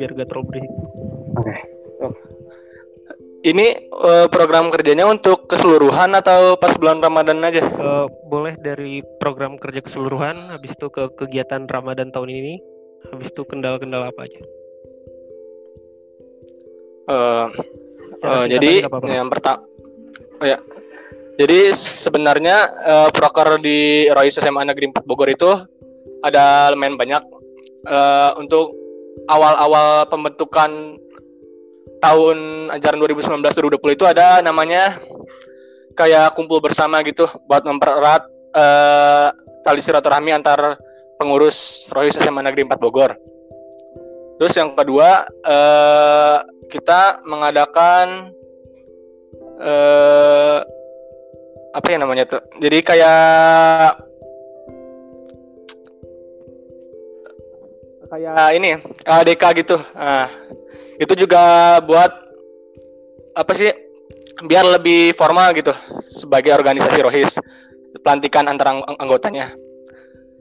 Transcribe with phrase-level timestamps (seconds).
[0.00, 0.72] biar gak terlalu berisik.
[1.36, 1.54] Oke.
[3.40, 7.64] Ini eh, program kerjanya untuk keseluruhan atau pas bulan Ramadan aja?
[7.64, 12.54] Eh, boleh dari program kerja keseluruhan, habis itu ke kegiatan Ramadan tahun ini,
[13.12, 14.40] habis itu kendala-kendala apa aja?
[17.10, 17.48] Eh, eh,
[18.20, 19.08] singkat jadi nggak apa-apa.
[19.08, 19.58] yang pertama,
[20.40, 20.58] oh ya.
[21.40, 25.48] Jadi sebenarnya eh, proker di Royce SMA Negeri 4 Bogor itu
[26.20, 27.22] ada lumayan banyak
[27.80, 28.76] Eh, untuk
[29.24, 31.00] awal-awal pembentukan
[31.96, 35.00] tahun ajaran 2019-2020 itu ada namanya
[35.96, 39.28] kayak kumpul bersama gitu buat mempererat eh,
[39.64, 40.76] tali silaturahmi antar
[41.16, 43.16] pengurus Royce SMA Negeri 4 Bogor.
[44.36, 48.28] Terus yang kedua eh, kita mengadakan
[49.60, 50.60] eh
[51.70, 52.42] apa ya namanya tuh?
[52.60, 54.09] Jadi kayak
[58.10, 58.70] kayak ini
[59.06, 59.76] ADK gitu.
[59.94, 60.26] Nah,
[60.98, 62.10] itu juga buat
[63.38, 63.70] apa sih?
[64.40, 65.70] Biar lebih formal gitu
[66.02, 67.38] sebagai organisasi Rohis.
[68.02, 69.52] Pelantikan antara ang- anggotanya.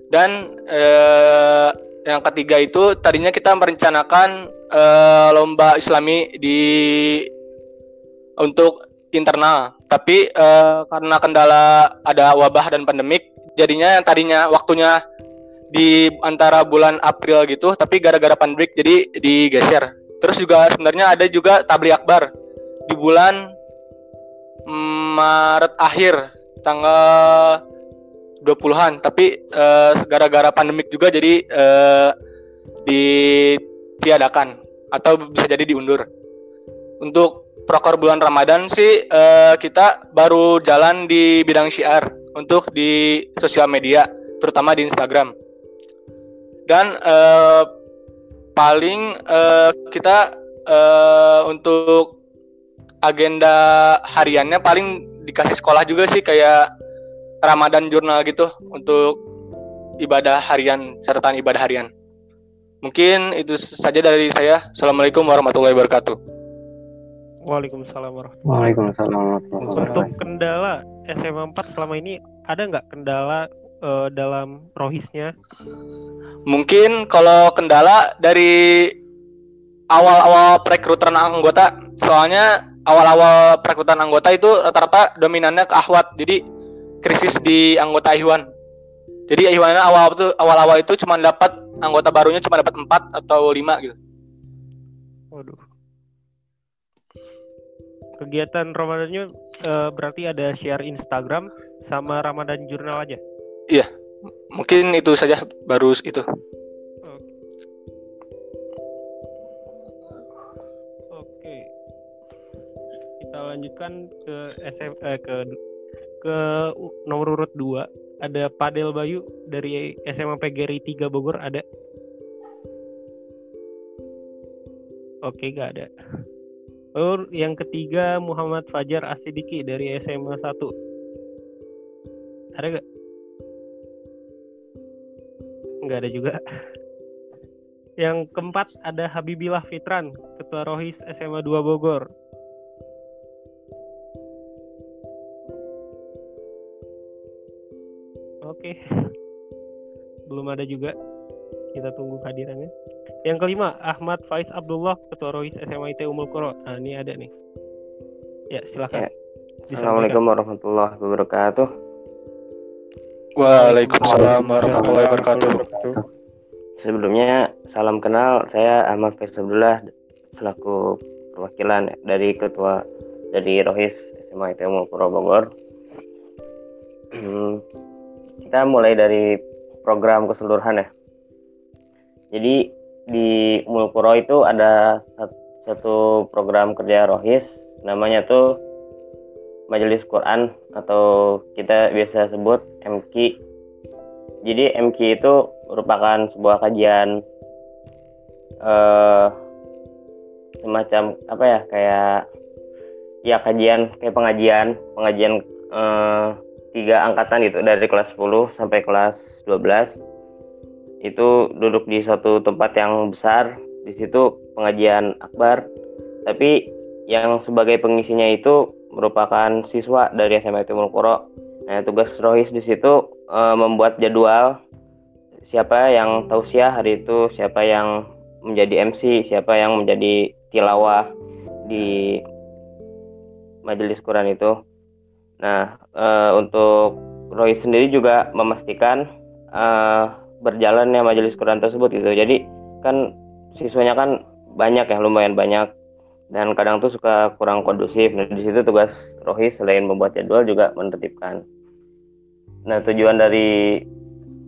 [0.09, 1.69] Dan eh,
[2.07, 6.59] yang ketiga itu tadinya kita merencanakan eh, lomba Islami di
[8.39, 11.63] untuk internal, tapi eh, karena kendala
[12.07, 15.03] ada wabah dan pandemik, jadinya yang tadinya waktunya
[15.69, 19.95] di antara bulan April gitu, tapi gara-gara pandemik jadi digeser.
[20.19, 22.33] Terus juga sebenarnya ada juga tabli akbar
[22.89, 23.53] di bulan
[25.15, 26.13] Maret akhir
[26.61, 27.63] tanggal
[28.43, 32.11] 20-an, tapi eh, gara-gara pandemik juga jadi eh,
[32.85, 34.59] ditiadakan
[34.93, 36.07] atau bisa jadi diundur.
[36.99, 43.67] Untuk proker bulan Ramadan sih eh, kita baru jalan di bidang syiar untuk di sosial
[43.67, 44.07] media,
[44.39, 45.48] terutama di Instagram.
[46.69, 47.63] Dan eh,
[48.53, 50.17] paling eh, kita
[50.69, 52.21] eh, untuk
[53.01, 56.69] agenda hariannya paling dikasih sekolah juga sih kayak
[57.41, 59.17] Ramadan jurnal gitu untuk
[59.97, 61.89] ibadah harian, catatan ibadah harian.
[62.79, 64.71] Mungkin itu saja dari saya.
[64.71, 66.15] Assalamualaikum warahmatullahi wabarakatuh.
[67.43, 70.19] Waalaikumsalam warahmatullahi Waalaikumsalam warahmatullahi Untuk wabarakatuh.
[70.21, 70.73] kendala
[71.17, 72.13] SMA 4 selama ini
[72.45, 75.33] ada nggak kendala eh, dalam rohisnya?
[76.43, 78.87] Mungkin kalau kendala dari
[79.89, 86.45] awal-awal perekrutan anggota, soalnya awal-awal perekrutan anggota itu rata-rata dominannya ke akhwat, jadi
[87.01, 88.47] krisis di anggota Ikhwan.
[89.29, 93.83] Jadi Ikhwannya awal itu awal-awal itu cuma dapat anggota barunya cuma dapat 4 atau 5
[93.85, 93.95] gitu.
[95.29, 95.59] Waduh.
[98.19, 99.23] Kegiatan Ramadannya
[99.63, 101.47] eh, berarti ada share Instagram
[101.87, 103.17] sama Ramadan Jurnal aja.
[104.49, 106.25] Mungkin itu saja baru itu.
[111.13, 111.55] Oke.
[113.21, 115.45] Kita lanjutkan ke SM eh, ke
[116.19, 116.35] ke
[117.07, 121.63] nomor urut 2 ada Padel Bayu dari SMA PGRI 3 Bogor ada.
[125.23, 125.87] Oke, gak ada.
[126.97, 130.59] Oh, yang ketiga Muhammad Fajar Asidiki dari SMA 1.
[132.59, 132.98] Ada gak?
[135.83, 136.33] Nggak ada juga.
[137.99, 142.07] Yang keempat ada Habibillah Fitran, Ketua Rohis SMA 2 Bogor.
[148.47, 148.79] Oke.
[150.31, 150.95] Belum ada juga.
[151.75, 152.71] Kita tunggu kehadirannya.
[153.27, 156.55] Yang kelima, Ahmad Faiz Abdullah, Ketua Rohis SMA IT Umul Qura.
[156.65, 157.29] Nah, ini ada nih.
[158.49, 159.05] Ya, silakan.
[159.05, 159.11] Ya.
[159.69, 161.88] Assalamualaikum warahmatullahi wabarakatuh.
[163.37, 165.51] Waalaikumsalam warahmatullahi wabarakatuh.
[166.81, 169.85] Sebelumnya salam kenal, saya Ahmad Faiz Abdullah
[170.33, 170.97] selaku
[171.35, 172.81] perwakilan dari ketua
[173.29, 173.93] dari Rohis
[174.31, 175.53] SMA ITM Pura Bogor.
[177.13, 177.61] Hmm,
[178.41, 179.37] Kita mulai dari
[179.85, 180.87] program keseluruhan ya.
[182.33, 182.71] Jadi
[183.09, 183.29] di
[183.69, 185.37] Mulpuro itu ada sat-
[185.69, 187.45] satu program kerja Rohis
[187.85, 188.57] namanya tuh
[189.69, 193.13] Majelis Quran atau kita biasa sebut MQ.
[194.43, 195.33] Jadi MQ itu
[195.69, 197.21] merupakan sebuah kajian
[198.59, 199.27] eh
[200.59, 202.17] semacam apa ya kayak
[203.23, 204.67] ya kajian kayak pengajian
[204.97, 205.33] pengajian
[205.71, 206.27] eh,
[206.75, 209.99] tiga angkatan gitu dari kelas 10 sampai kelas 12
[210.99, 213.55] itu duduk di suatu tempat yang besar
[213.87, 215.63] di situ pengajian akbar
[216.27, 216.67] tapi
[217.07, 221.29] yang sebagai pengisinya itu merupakan siswa dari SMA Timur Kuro.
[221.69, 224.57] Nah, tugas Rohis di situ eh, membuat jadwal
[225.49, 228.05] siapa yang tausiah hari itu siapa yang
[228.45, 231.09] menjadi MC siapa yang menjadi tilawah
[231.67, 232.21] di
[233.65, 234.61] majelis Quran itu.
[235.39, 236.97] Nah uh, untuk
[237.29, 239.05] Roy sendiri juga memastikan
[239.53, 242.13] uh, berjalannya majelis Quran tersebut gitu.
[242.13, 242.45] Jadi
[242.81, 243.13] kan
[243.57, 244.23] siswanya kan
[244.57, 245.69] banyak ya lumayan banyak
[246.29, 248.13] dan kadang tuh suka kurang kondusif.
[248.13, 251.41] Nah di situ tugas Rohis selain membuat jadwal juga menertibkan.
[252.69, 253.81] Nah tujuan dari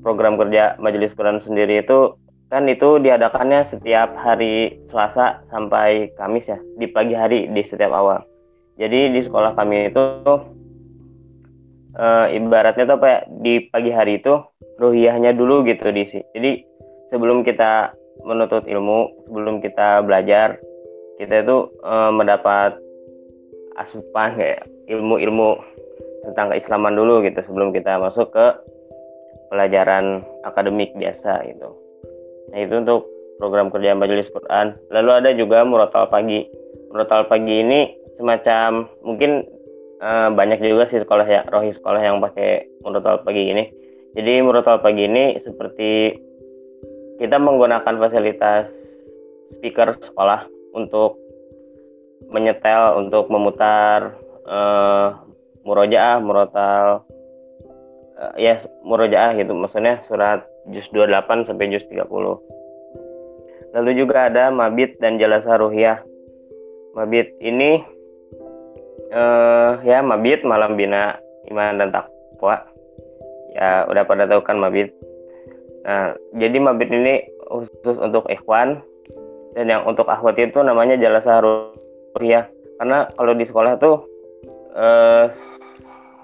[0.06, 2.18] program kerja Majelis Quran sendiri itu
[2.52, 8.22] kan itu diadakannya setiap hari Selasa sampai Kamis ya di pagi hari di setiap awal.
[8.76, 10.04] Jadi di sekolah kami itu
[11.96, 12.06] e,
[12.36, 14.36] ibaratnya tuh apa ya di pagi hari itu
[14.84, 16.52] ruhiyahnya dulu gitu di Jadi
[17.14, 17.96] sebelum kita
[18.28, 20.60] menuntut ilmu, sebelum kita belajar
[21.22, 22.74] kita itu uh, mendapat
[23.78, 25.62] asupan kayak ilmu-ilmu
[26.26, 28.46] tentang keislaman dulu gitu sebelum kita masuk ke
[29.54, 31.70] pelajaran akademik biasa gitu.
[32.50, 33.06] Nah itu untuk
[33.38, 34.74] program kerja majelis Quran.
[34.90, 36.50] Lalu ada juga murotal pagi.
[36.90, 39.46] Murotal pagi ini semacam mungkin
[40.02, 43.70] uh, banyak juga sih sekolah ya rohi sekolah yang pakai murotal pagi ini.
[44.18, 46.18] Jadi murotal pagi ini seperti
[47.22, 48.68] kita menggunakan fasilitas
[49.58, 51.20] speaker sekolah untuk
[52.32, 54.16] menyetel untuk memutar
[54.46, 55.20] uh,
[55.66, 57.04] murojaah, murotal
[58.18, 62.06] uh, ya murojaah gitu maksudnya surat juz 28 sampai juz 30.
[63.72, 66.04] Lalu juga ada mabit dan jalasa ruhiyah.
[66.92, 67.80] Mabit ini
[69.16, 71.16] uh, ya mabit malam bina
[71.50, 72.68] iman dan takwa.
[73.56, 74.92] Ya udah pada tahu kan mabit.
[75.82, 78.84] Nah, jadi mabit ini khusus untuk ikhwan
[79.52, 82.48] dan yang untuk akhwat itu namanya jalasa ruhiyah
[82.80, 83.96] karena kalau di sekolah tuh
[84.74, 85.26] eh,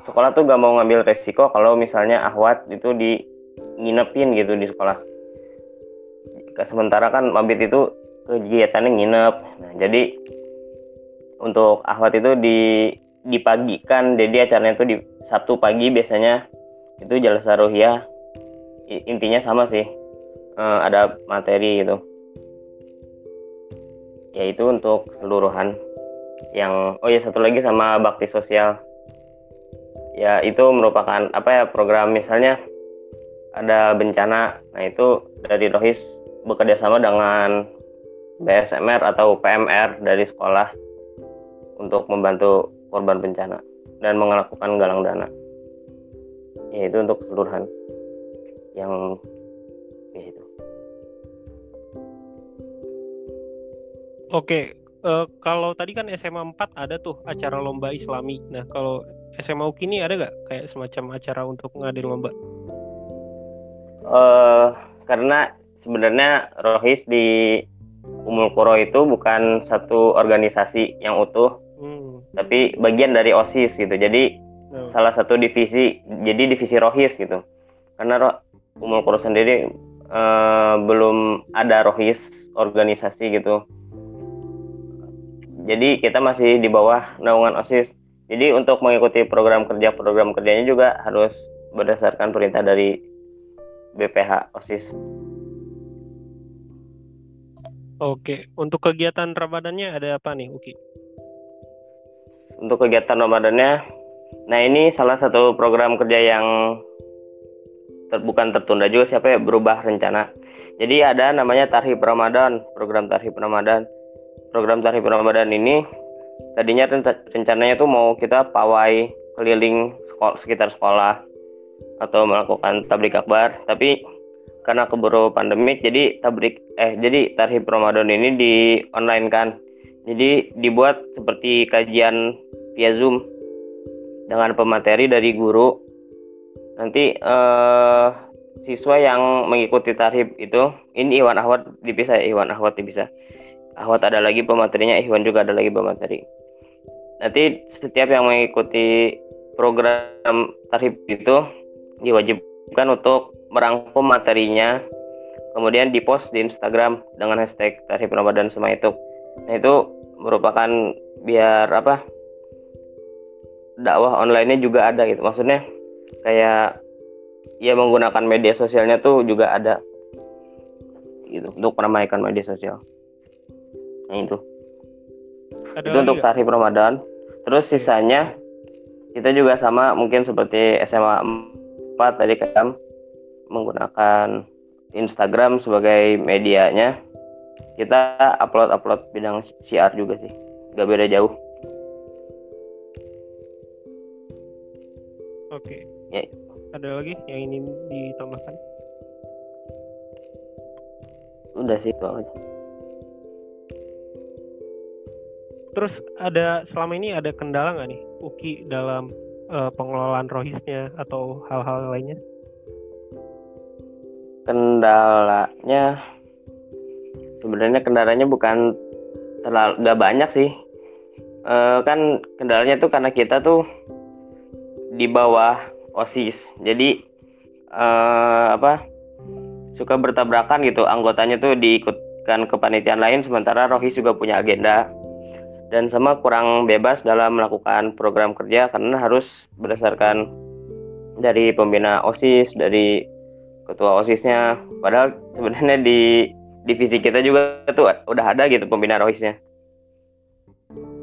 [0.07, 3.19] sekolah tuh gak mau ngambil resiko kalau misalnya akhwat itu di
[3.77, 4.97] nginepin gitu di sekolah.
[6.65, 7.93] Sementara kan mabit itu
[8.25, 9.35] kegiatannya nginep.
[9.61, 10.09] Nah, jadi
[11.37, 12.59] untuk akhwat itu di
[13.27, 14.17] dipagikan.
[14.17, 14.95] Jadi acaranya itu di
[15.29, 16.49] Sabtu pagi biasanya
[16.97, 18.01] itu jalasa ruhiyah
[19.05, 19.85] intinya sama sih.
[20.57, 22.01] Uh, ada materi gitu
[24.37, 25.73] yaitu untuk keseluruhan
[26.53, 28.77] yang oh ya satu lagi sama bakti sosial.
[30.13, 32.61] Ya itu merupakan apa ya program misalnya
[33.57, 35.97] ada bencana nah itu dari Rohis
[36.45, 37.65] bekerja sama dengan
[38.41, 40.69] BSMR atau PMR dari sekolah
[41.81, 43.57] untuk membantu korban bencana
[44.01, 45.27] dan melakukan galang dana
[46.69, 47.65] yaitu untuk keseluruhan
[48.77, 49.17] yang
[54.35, 54.75] Oke,
[55.07, 58.43] uh, kalau tadi kan SMA 4 ada tuh acara lomba Islami.
[58.51, 59.07] Nah, kalau
[59.39, 62.31] SMA UKI ini ada nggak kayak semacam acara untuk ngadain lomba?
[64.03, 64.75] Uh,
[65.07, 67.59] karena sebenarnya Rohis di
[68.27, 72.35] Umul Kuro itu bukan satu organisasi yang utuh, hmm.
[72.35, 73.95] tapi bagian dari OSIS gitu.
[73.95, 74.35] Jadi
[74.75, 74.91] hmm.
[74.91, 77.39] salah satu divisi, jadi divisi Rohis gitu.
[77.95, 78.35] Karena Roh,
[78.83, 79.71] Umul Kuro sendiri
[80.11, 82.27] uh, belum ada Rohis
[82.59, 83.63] organisasi gitu
[85.67, 87.91] jadi kita masih di bawah naungan OSIS.
[88.31, 91.35] Jadi untuk mengikuti program kerja program kerjanya juga harus
[91.75, 93.03] berdasarkan perintah dari
[93.99, 94.95] BPH OSIS.
[97.99, 100.73] Oke, untuk kegiatan Ramadannya ada apa nih, Uki?
[102.63, 103.71] Untuk kegiatan Ramadannya,
[104.47, 106.45] nah ini salah satu program kerja yang
[108.13, 110.29] ter, bukan tertunda juga siapa ya berubah rencana.
[110.77, 113.89] Jadi ada namanya Tarhib Ramadan, program Tarhib Ramadan
[114.51, 115.83] program tarif Ramadan ini
[116.57, 116.89] tadinya
[117.33, 121.21] rencananya tuh mau kita pawai keliling sekolah, sekitar sekolah
[122.01, 123.53] atau melakukan tablik akbar.
[123.69, 124.01] Tapi
[124.65, 128.53] karena keburu pandemik jadi tabrik eh jadi tarif Ramadan ini di
[128.97, 129.47] online kan.
[130.07, 132.31] Jadi dibuat seperti kajian
[132.79, 133.23] via Zoom
[134.31, 135.75] dengan pemateri dari guru.
[136.79, 138.07] Nanti eh,
[138.63, 143.07] siswa yang mengikuti tarif itu ini Iwan Ahwat dipisah Iwan Ahwat dipisah
[143.77, 146.25] Ahwat ada lagi pematerinya, Ikhwan juga ada lagi pemateri.
[147.21, 149.17] Nanti setiap yang mengikuti
[149.53, 151.35] program tarif itu
[152.01, 154.81] diwajibkan untuk merangkum materinya,
[155.53, 158.93] kemudian dipost di Instagram dengan hashtag tarif Ramadan semua itu.
[159.45, 159.73] Nah itu
[160.17, 160.69] merupakan
[161.25, 162.01] biar apa
[163.77, 165.21] dakwah online-nya juga ada gitu.
[165.21, 165.61] Maksudnya
[166.25, 166.81] kayak
[167.61, 169.81] ya menggunakan media sosialnya tuh juga ada
[171.29, 172.81] gitu untuk meramaikan media sosial.
[174.11, 174.37] Itu.
[175.77, 176.99] Ada itu untuk tarif Ramadan.
[177.47, 178.35] Terus sisanya
[179.15, 181.23] kita juga sama mungkin seperti SMA
[181.97, 182.75] 4 tadi kan
[183.47, 184.43] menggunakan
[184.93, 186.99] Instagram sebagai medianya
[187.79, 190.29] kita upload upload bidang siar juga sih
[190.77, 191.33] gak beda jauh
[195.47, 195.89] Oke.
[196.13, 196.21] Ya.
[196.75, 198.53] Ada lagi yang ingin ditambahkan?
[201.57, 202.33] udah sih itu aja
[205.75, 209.11] Terus ada selama ini ada kendala nggak nih Uki dalam
[209.51, 212.17] eh, pengelolaan rohisnya atau hal-hal lainnya?
[214.47, 215.99] kendalanya
[217.43, 218.73] sebenarnya kendalanya bukan
[219.43, 220.49] terlalu nggak banyak sih.
[221.43, 223.67] Eh, kan kendalanya tuh karena kita tuh
[224.95, 225.59] di bawah
[225.93, 226.47] osis.
[226.63, 227.03] Jadi
[227.75, 228.87] eh, apa
[229.75, 230.87] suka bertabrakan gitu.
[230.87, 234.87] Anggotanya tuh diikutkan kepanitiaan lain sementara rohis juga punya agenda
[235.67, 240.31] dan sama kurang bebas dalam melakukan program kerja karena harus berdasarkan
[241.19, 243.03] dari pembina osis dari
[243.67, 244.55] ketua osisnya.
[244.79, 246.31] Padahal sebenarnya di
[246.63, 249.35] divisi kita juga tuh udah ada gitu pembina rohisnya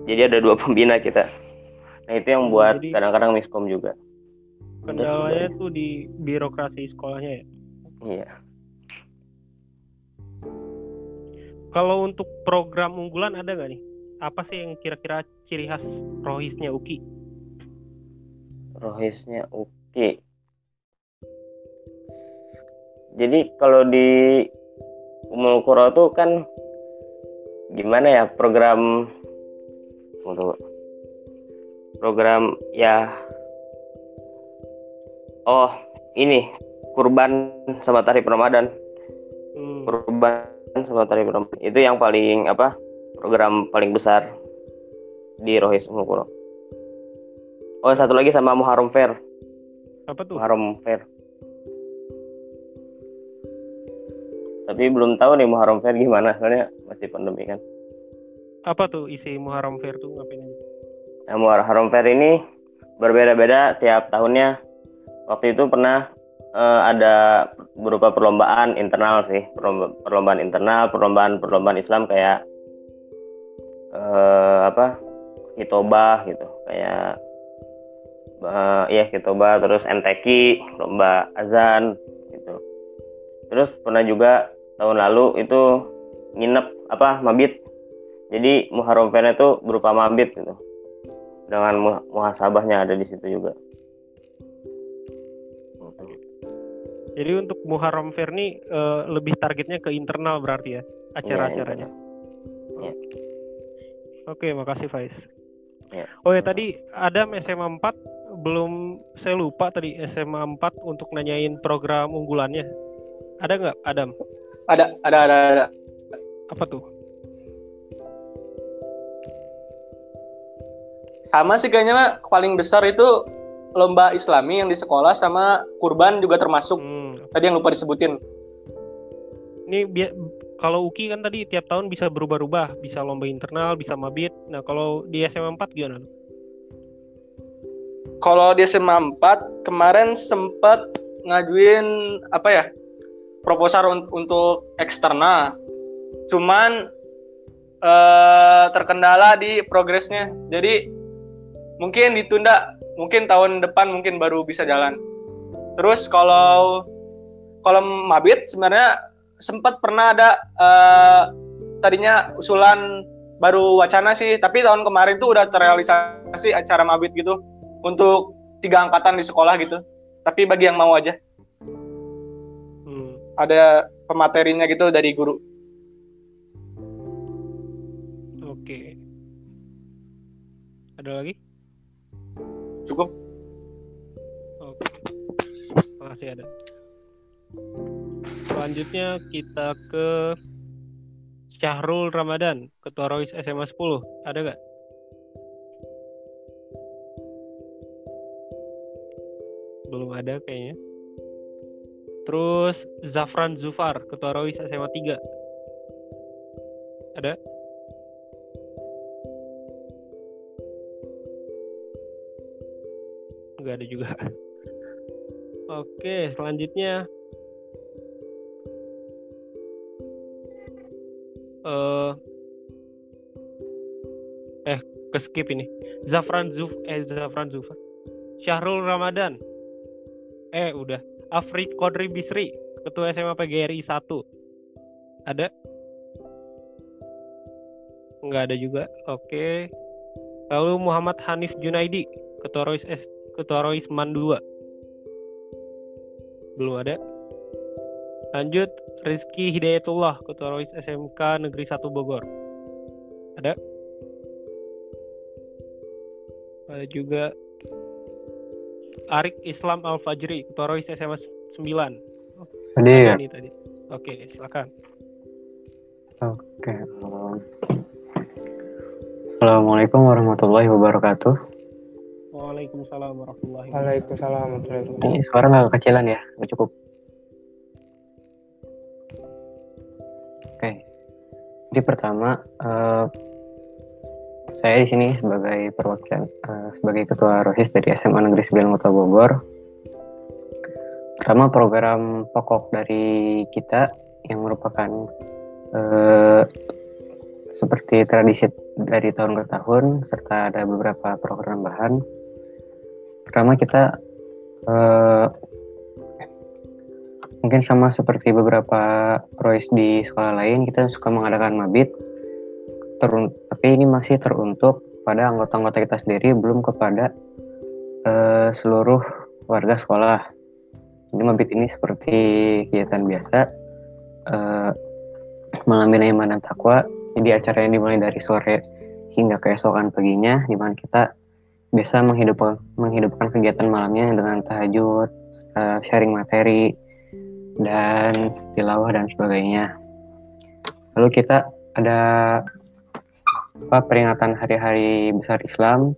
[0.04, 1.28] jadi ada dua pembina kita.
[2.04, 3.96] Nah itu yang buat kadang-kadang miskom juga.
[4.84, 7.44] Kendalanya tuh di birokrasi sekolahnya ya.
[8.04, 8.28] iya.
[11.72, 13.80] Kalau untuk program unggulan ada nggak nih?
[14.24, 15.84] Apa sih yang kira-kira ciri khas
[16.24, 17.24] rohisnya Uki?
[18.74, 20.08] rohisnya oke
[23.14, 24.42] jadi kalau di
[25.30, 26.42] Umul Qura tuh kan
[27.74, 29.06] gimana ya program
[30.26, 30.58] untuk
[32.02, 33.08] program ya
[35.46, 35.70] oh
[36.18, 36.50] ini
[36.94, 37.50] kurban
[37.82, 38.70] sama tarif Ramadan.
[39.58, 40.46] Hmm, kurban
[40.86, 41.58] sama tarif Ramadan.
[41.58, 42.78] Itu yang paling apa
[43.24, 44.28] program paling besar
[45.40, 46.24] di Rohis Umul Qura
[47.88, 49.16] oh satu lagi sama Muharram Fair
[50.04, 50.36] apa tuh?
[50.36, 51.08] Muharram Fair
[54.68, 57.56] tapi belum tahu nih Muharram Fair gimana soalnya masih pandemi kan
[58.64, 60.56] Apa tuh isi Muharram Fair tuh ngapain aja?
[61.28, 62.40] Nah, Muharram Fair ini
[62.96, 64.60] berbeda-beda tiap tahunnya.
[65.28, 66.08] Waktu itu pernah
[66.56, 72.44] eh, ada berupa perlombaan internal sih, perlomba- perlombaan internal, perlombaan-perlombaan Islam kayak
[73.94, 74.98] eh, apa?
[75.54, 77.14] Hitobah gitu, kayak
[78.42, 80.26] eh, iya Hitobah, terus MTQ,
[80.82, 81.94] lomba azan
[82.34, 82.54] gitu.
[83.48, 84.50] Terus pernah juga
[84.82, 85.60] tahun lalu itu
[86.34, 87.62] nginep apa mabit.
[88.34, 90.58] Jadi Muharram Fair itu berupa mabit gitu
[91.46, 93.54] dengan mu- muhasabahnya ada di situ juga.
[97.14, 100.82] Jadi untuk Muharram Fair nih eh, lebih targetnya ke internal berarti ya
[101.14, 101.86] acara-acaranya.
[102.74, 102.92] Iya,
[104.24, 105.12] Oke, makasih Faiz.
[105.92, 106.08] Iya.
[106.24, 112.10] Oh ya tadi Adam SMA 4 belum saya lupa tadi SMA 4 untuk nanyain program
[112.10, 112.64] unggulannya.
[113.44, 114.08] Ada nggak Adam?
[114.66, 115.64] Ada, ada, ada, ada.
[116.48, 116.82] Apa tuh?
[121.24, 122.28] Sama sih kayaknya Mak.
[122.28, 123.04] paling besar itu
[123.72, 126.76] lomba Islami yang di sekolah sama kurban juga termasuk.
[126.80, 128.16] Hmm, Tadi yang lupa disebutin.
[129.68, 130.14] Ini bi-
[130.64, 134.32] kalau UKI kan tadi tiap tahun bisa berubah-ubah, bisa lomba internal, bisa mabit.
[134.48, 136.00] Nah, kalau di SMA 4 gimana?
[138.24, 140.80] Kalau di SMA 4 kemarin sempat
[141.28, 141.84] ngajuin
[142.32, 142.64] apa ya?
[143.44, 145.52] proposal un- untuk eksternal.
[146.32, 146.88] Cuman
[147.84, 150.32] eh, terkendala di progresnya.
[150.48, 150.88] Jadi
[151.76, 154.96] mungkin ditunda, mungkin tahun depan mungkin baru bisa jalan.
[155.76, 156.88] Terus kalau
[157.60, 158.96] kalau mabit sebenarnya
[159.44, 161.22] sempat pernah ada eh,
[161.84, 163.04] tadinya usulan
[163.44, 167.36] baru wacana sih, tapi tahun kemarin tuh udah terrealisasi acara mabit gitu
[167.84, 168.32] untuk
[168.64, 169.84] tiga angkatan di sekolah gitu.
[170.24, 171.12] Tapi bagi yang mau aja,
[172.88, 173.20] Hmm.
[173.36, 175.36] ada pematerinya gitu dari guru.
[178.48, 178.96] Oke.
[180.96, 181.36] Ada lagi?
[182.88, 183.12] Cukup.
[184.64, 184.88] Oke.
[186.00, 186.44] Makasih ada.
[188.54, 190.38] Selanjutnya kita ke
[191.58, 193.74] Syahrul Ramadan, Ketua Rois SMA 10.
[194.30, 194.60] Ada nggak?
[199.90, 200.78] Belum ada kayaknya.
[202.30, 202.78] Terus
[203.10, 205.18] Zafran Zufar, Ketua Rois SMA 3.
[207.18, 207.34] Ada?
[213.58, 214.14] Nggak ada juga.
[215.82, 217.10] Oke, selanjutnya
[224.68, 224.80] eh
[225.12, 225.64] ke skip ini.
[226.08, 227.76] Zafran Zuf eh Zafran Zufar.
[228.44, 229.40] Syahrul Ramadan.
[230.52, 231.00] Eh udah.
[231.32, 232.52] Afrik Kodri Bisri,
[232.84, 233.90] Ketua SMA PGRI 1.
[235.24, 235.48] Ada?
[238.22, 238.84] Nggak ada juga.
[239.08, 239.72] Oke.
[240.52, 242.04] Lalu Muhammad Hanif Junaidi,
[242.44, 244.36] Ketua Rois S, Ketua Rois Man 2.
[246.60, 247.00] Belum ada.
[248.36, 248.68] Lanjut
[249.04, 252.24] Rizky Hidayatullah, Ketua Rois SMK Negeri 1 Bogor.
[253.36, 253.52] Ada?
[256.72, 257.36] Ada juga
[259.12, 261.60] Arik Islam Al Fajri, Ketua Rois SMA 9.
[262.74, 263.14] Tadi ya.
[263.14, 263.48] Ini tadi.
[263.92, 264.72] Oke, silakan.
[266.24, 266.72] Oke.
[269.36, 271.34] Assalamualaikum warahmatullahi wabarakatuh.
[272.32, 273.76] Waalaikumsalam warahmatullahi wabarakatuh.
[273.76, 275.12] Waalaikumsalam warahmatullahi wabarakatuh.
[275.12, 276.20] Ini suara nggak kecilan ya?
[276.40, 276.83] Nggak cukup.
[281.74, 283.04] Jadi pertama, eh,
[284.62, 289.42] saya di sini sebagai perwakilan, eh, sebagai ketua rohis dari SMA Negeri 9 Kota Bogor.
[291.18, 293.90] Pertama program pokok dari kita
[294.30, 294.86] yang merupakan
[295.74, 296.46] eh,
[297.58, 298.46] seperti tradisi
[298.78, 301.98] dari tahun ke tahun serta ada beberapa program tambahan.
[303.26, 303.98] Pertama kita
[304.70, 305.26] eh,
[307.44, 311.92] mungkin sama seperti beberapa proyek di sekolah lain kita suka mengadakan mabit
[313.04, 317.12] terun tapi ini masih teruntuk pada anggota-anggota kita sendiri belum kepada
[318.08, 319.04] eh, seluruh
[319.44, 320.24] warga sekolah.
[321.12, 322.18] Jadi mabit ini seperti
[322.72, 323.38] kegiatan biasa
[324.32, 324.70] eh,
[325.68, 326.80] malam iman dan takwa
[327.14, 328.56] jadi acaranya dimulai dari sore
[329.14, 331.14] hingga keesokan paginya, di mana kita
[331.70, 335.08] biasa menghidupkan, menghidupkan kegiatan malamnya dengan tahajud,
[335.54, 336.74] uh, sharing materi,
[337.60, 339.74] dan tilawah dan sebagainya.
[340.98, 342.00] Lalu kita ada
[343.54, 345.94] apa peringatan hari-hari besar Islam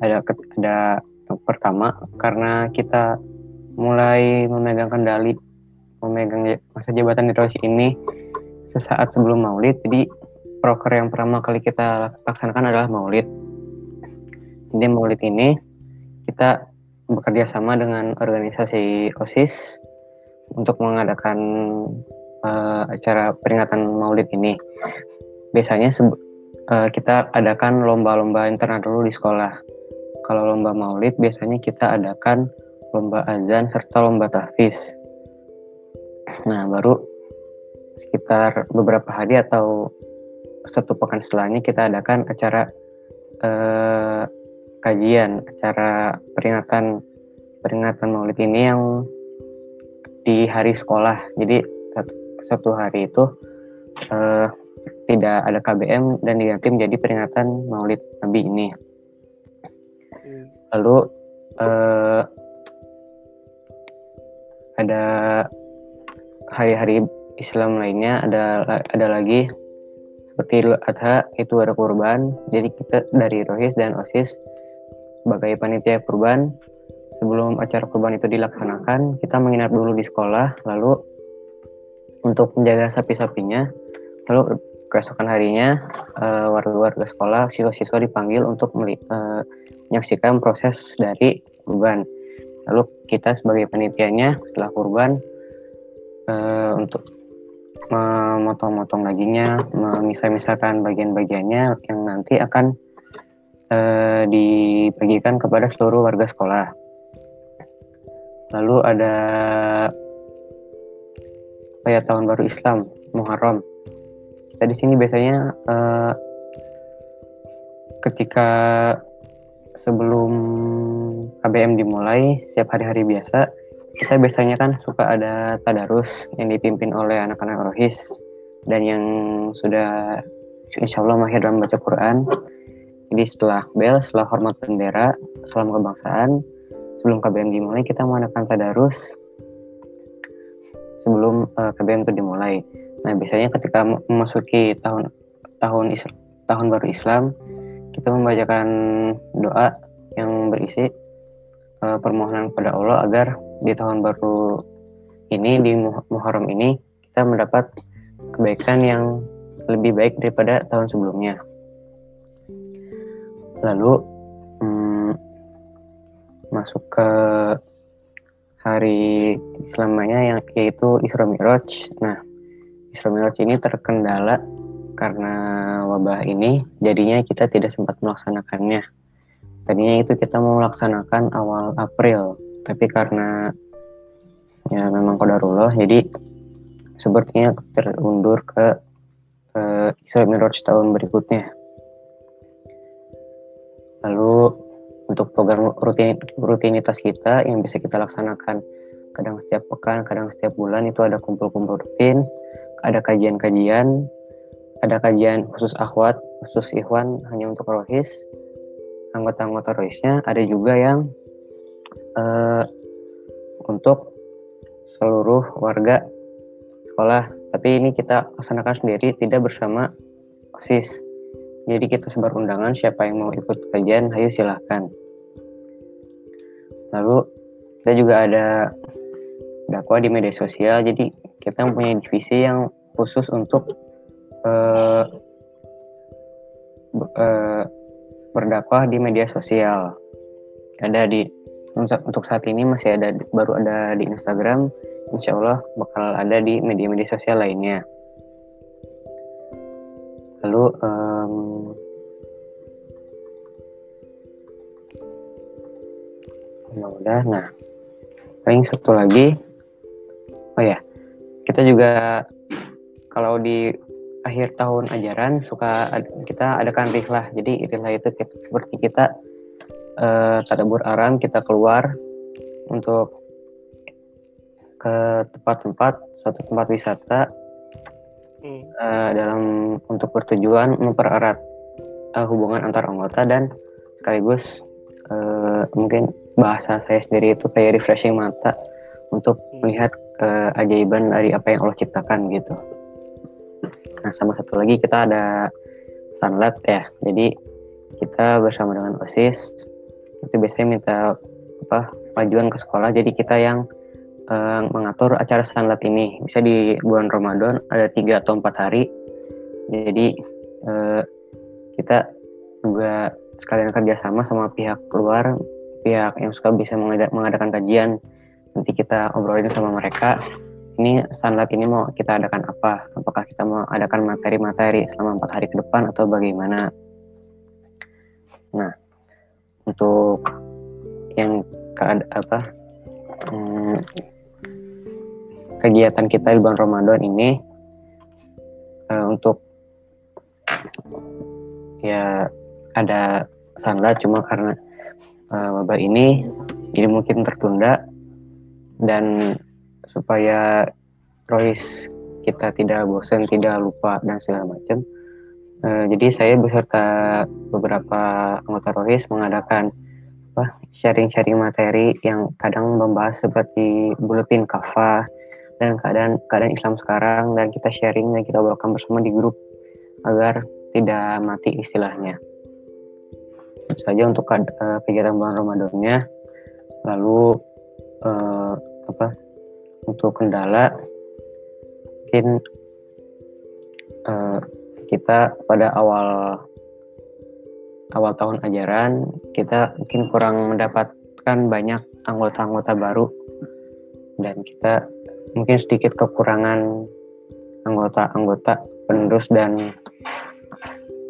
[0.00, 0.24] ada
[0.56, 0.76] ada
[1.44, 3.20] pertama karena kita
[3.76, 5.36] mulai memegang kendali
[6.00, 7.92] memegang masa jabatan di Rosi ini
[8.72, 10.08] sesaat sebelum Maulid jadi
[10.66, 13.22] proker yang pertama kali kita laksanakan adalah maulid.
[14.74, 15.54] Jadi maulid ini
[16.26, 16.66] kita
[17.06, 19.78] bekerja sama dengan organisasi OSIS
[20.54, 21.38] untuk mengadakan
[22.46, 24.54] uh, acara peringatan maulid ini.
[25.50, 25.90] Biasanya
[26.70, 29.52] uh, kita adakan lomba-lomba internal dulu di sekolah.
[30.26, 32.50] Kalau lomba maulid biasanya kita adakan
[32.94, 34.78] lomba azan serta lomba tahfiz.
[36.46, 36.98] Nah, baru
[38.06, 39.90] sekitar beberapa hari atau
[40.66, 42.66] satu pekan setelahnya kita adakan acara
[43.42, 44.22] eh,
[44.82, 47.02] kajian, acara peringatan
[47.62, 49.02] peringatan Maulid ini yang
[50.26, 51.38] di hari sekolah.
[51.38, 51.62] Jadi
[51.94, 52.12] satu,
[52.50, 53.24] satu hari itu
[54.10, 54.50] eh,
[55.06, 58.68] tidak ada KBM dan diganti menjadi peringatan Maulid Nabi ini.
[60.74, 60.96] Lalu
[61.62, 62.22] eh,
[64.76, 65.04] ada
[66.52, 67.06] hari-hari
[67.40, 69.48] Islam lainnya ada ada lagi
[70.36, 72.34] seperti Idul Adha itu ada kurban.
[72.52, 74.36] Jadi kita dari Rohis dan OSIS
[75.24, 76.52] sebagai panitia kurban
[77.18, 81.00] sebelum acara kurban itu dilaksanakan, kita menginap dulu di sekolah lalu
[82.26, 83.70] untuk menjaga sapi-sapinya.
[84.26, 84.58] Lalu
[84.90, 85.82] keesokan harinya
[86.22, 89.42] uh, warga-warga sekolah, siswa-siswa dipanggil untuk uh,
[89.90, 92.02] menyaksikan proses dari kurban.
[92.66, 95.22] Lalu kita sebagai panitianya setelah kurban
[96.26, 97.06] uh, untuk
[97.86, 102.74] memotong-motong dagingnya, memisah-misahkan bagian-bagiannya yang nanti akan
[104.30, 106.85] dibagikan kepada seluruh warga sekolah.
[108.54, 109.14] Lalu ada
[111.82, 113.62] apa ya tahun baru Islam Muharram.
[114.54, 116.12] Kita di sini biasanya uh,
[118.06, 118.48] ketika
[119.86, 120.32] sebelum
[121.42, 123.46] KBM dimulai setiap hari-hari biasa
[123.96, 127.96] kita biasanya kan suka ada tadarus yang dipimpin oleh anak-anak rohis
[128.68, 129.02] dan yang
[129.56, 130.20] sudah
[130.76, 132.28] insya Allah mahir dalam baca Quran.
[133.08, 135.14] Jadi setelah bel, setelah hormat bendera,
[135.48, 136.42] salam kebangsaan,
[137.00, 138.96] sebelum KBM dimulai kita mengadakan tadarus
[141.06, 142.54] sebelum uh, eh, KBM itu dimulai.
[143.06, 145.14] Nah biasanya ketika memasuki tahun
[145.62, 145.94] tahun
[146.50, 147.22] tahun baru Islam
[147.94, 148.66] kita membacakan
[149.38, 149.72] doa
[150.18, 150.90] yang berisi
[151.86, 153.26] uh, permohonan kepada Allah agar
[153.62, 154.60] di tahun baru
[155.32, 155.72] ini di
[156.12, 156.76] Muharram ini
[157.10, 157.70] kita mendapat
[158.36, 159.02] kebaikan yang
[159.66, 161.40] lebih baik daripada tahun sebelumnya.
[163.64, 164.15] Lalu
[166.50, 167.08] masuk ke
[168.62, 171.66] hari Islamnya yang yaitu Isra Mi'raj.
[172.02, 172.18] Nah,
[172.90, 174.42] Isra Mi'raj ini terkendala
[174.96, 175.34] karena
[175.86, 178.82] wabah ini, jadinya kita tidak sempat melaksanakannya.
[179.66, 183.50] Tadinya itu kita mau melaksanakan awal April, tapi karena
[184.70, 186.02] ya memang kodarullah jadi
[186.98, 188.66] sepertinya terundur ke
[189.54, 191.54] uh, Isra Miraj tahun berikutnya
[194.02, 194.54] lalu
[195.06, 198.62] untuk program rutin rutinitas kita yang bisa kita laksanakan
[199.16, 202.20] kadang setiap pekan, kadang setiap bulan itu ada kumpul-kumpul rutin,
[202.84, 204.04] ada kajian-kajian,
[204.84, 208.12] ada kajian khusus akhwat, khusus ikhwan hanya untuk rohis,
[209.16, 210.98] anggota-anggota rohisnya, ada juga yang
[212.20, 212.68] uh,
[213.64, 214.12] untuk
[215.00, 216.04] seluruh warga
[216.92, 217.32] sekolah.
[217.56, 219.88] Tapi ini kita laksanakan sendiri, tidak bersama
[220.60, 221.05] OSIS.
[221.66, 224.86] Jadi kita sebar undangan, siapa yang mau ikut kajian, ayo silahkan.
[226.94, 227.26] Lalu
[227.82, 228.46] kita juga ada
[229.70, 231.10] dakwah di media sosial jadi
[231.42, 233.66] kita mempunyai divisi yang khusus untuk
[234.46, 235.06] uh,
[238.34, 239.94] berdakwah di media sosial
[240.80, 241.26] ada di
[241.76, 244.72] untuk saat ini masih ada baru ada di Instagram
[245.12, 247.84] Insya Allah bakal ada di media-media sosial lainnya
[250.46, 251.34] lalu um,
[256.78, 257.46] ya udah nah
[258.46, 259.34] paling satu lagi
[260.54, 260.78] oh ya
[261.50, 262.22] kita juga
[263.10, 263.74] kalau di
[264.26, 265.94] akhir tahun ajaran suka
[266.26, 267.30] kita adakan rihlah.
[267.30, 269.14] Jadi rihlah itu kita, seperti kita
[270.02, 271.94] uh, tadabur aram kita keluar
[272.66, 273.22] untuk
[274.82, 277.20] ke tempat-tempat suatu tempat wisata
[278.46, 278.62] hmm.
[278.78, 279.42] uh, dalam
[279.90, 281.38] untuk bertujuan mempererat
[282.14, 283.50] uh, hubungan antar anggota dan
[283.98, 284.62] sekaligus
[285.10, 288.54] uh, mungkin bahasa saya sendiri itu kayak refreshing mata
[289.10, 289.66] untuk hmm.
[289.66, 292.54] melihat keajaiban dari apa yang Allah ciptakan gitu.
[294.00, 295.50] Nah sama satu lagi kita ada
[296.22, 296.86] sunlight ya.
[297.04, 297.36] Jadi
[298.00, 299.52] kita bersama dengan OSIS
[300.24, 300.96] itu biasanya minta
[301.68, 302.92] apa majuan ke sekolah.
[302.92, 303.68] Jadi kita yang
[304.30, 306.20] uh, mengatur acara sunlight ini.
[306.24, 308.86] Bisa di bulan Ramadan ada tiga atau empat hari.
[309.72, 310.14] Jadi
[310.66, 311.02] uh,
[311.78, 312.06] kita
[312.62, 313.12] juga
[313.42, 315.36] sekalian kerjasama sama pihak luar,
[315.86, 316.74] pihak yang suka bisa
[317.12, 318.02] mengadakan kajian
[318.56, 320.16] nanti kita obrolin sama mereka
[320.80, 325.46] ini standar ini mau kita adakan apa apakah kita mau adakan materi-materi selama empat hari
[325.52, 326.72] ke depan atau bagaimana
[328.56, 328.72] nah
[329.68, 330.24] untuk
[331.20, 331.44] yang
[331.76, 332.38] keada apa
[333.28, 333.76] hmm,
[335.60, 337.38] kegiatan kita di bulan Ramadan ini
[338.90, 339.42] uh, untuk
[341.80, 342.26] ya
[342.76, 343.24] ada
[343.60, 344.52] standar cuma karena
[345.32, 346.26] uh, wabah ini
[346.76, 347.80] ini mungkin tertunda
[348.82, 349.36] dan
[349.88, 350.68] supaya
[351.26, 351.88] Royce
[352.26, 354.82] kita tidak bosan, tidak lupa dan segala macam.
[355.64, 356.84] Uh, jadi saya beserta
[357.48, 358.02] beberapa
[358.44, 359.72] anggota Royce mengadakan
[360.76, 365.08] sharing-sharing materi yang kadang membahas seperti buletin kafa
[365.56, 369.36] dan keadaan keadaan Islam sekarang dan kita sharing dan kita bawakan bersama di grup
[370.04, 370.44] agar
[370.76, 372.20] tidak mati istilahnya.
[373.72, 375.96] Itu saja untuk uh, kegiatan bulan Ramadannya.
[376.86, 377.40] Lalu
[378.04, 378.54] uh,
[378.86, 379.06] apa
[379.90, 380.70] untuk kendala
[382.06, 382.38] mungkin
[384.06, 384.38] uh,
[384.86, 386.38] kita pada awal
[387.94, 393.06] awal tahun ajaran kita mungkin kurang mendapatkan banyak anggota-anggota baru
[394.22, 394.86] dan kita
[395.34, 396.86] mungkin sedikit kekurangan
[397.66, 399.74] anggota-anggota penerus dan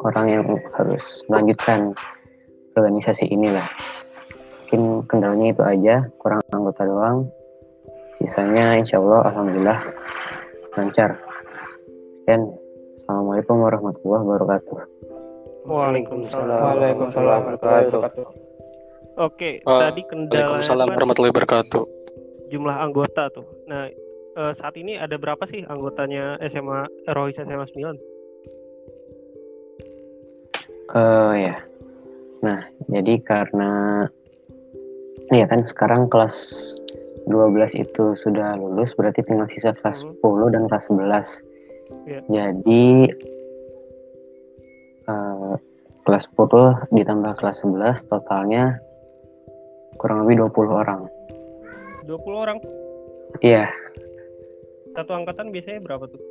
[0.01, 0.43] orang yang
[0.77, 1.93] harus melanjutkan
[2.73, 3.69] organisasi inilah.
[4.67, 7.17] Mungkin kendalanya itu aja kurang anggota doang.
[8.17, 9.79] Sisanya insya Allah alhamdulillah
[10.75, 11.17] lancar.
[12.27, 12.51] Dan
[12.99, 14.77] assalamualaikum warahmatullahi wabarakatuh.
[15.67, 16.59] Waalaikumsalam.
[16.59, 18.25] Waalaikumsalam warahmatullahi wabarakatuh.
[19.17, 21.83] Oke, tadi kendala Waalaikumsalam warahmatullahi wabarakatuh.
[22.51, 23.47] Jumlah anggota tuh.
[23.65, 23.87] Nah,
[24.37, 26.85] eh, saat ini ada berapa sih anggotanya SMA
[27.17, 27.97] Rohis SMA 9?
[30.87, 31.55] Uh, ya.
[32.45, 34.05] Nah, jadi karena
[35.35, 36.37] ya kan sekarang kelas
[37.27, 40.15] 12 itu sudah lulus berarti tinggal sisa kelas hmm.
[40.23, 42.23] 10 dan kelas 11 yeah.
[42.31, 42.85] jadi
[45.11, 45.59] uh,
[46.07, 48.79] kelas 10 ditambah kelas 11 totalnya
[49.99, 51.01] kurang lebih 20 orang
[52.07, 52.57] 20 orang?
[53.43, 53.67] iya
[54.97, 56.21] satu angkatan biasanya berapa tuh?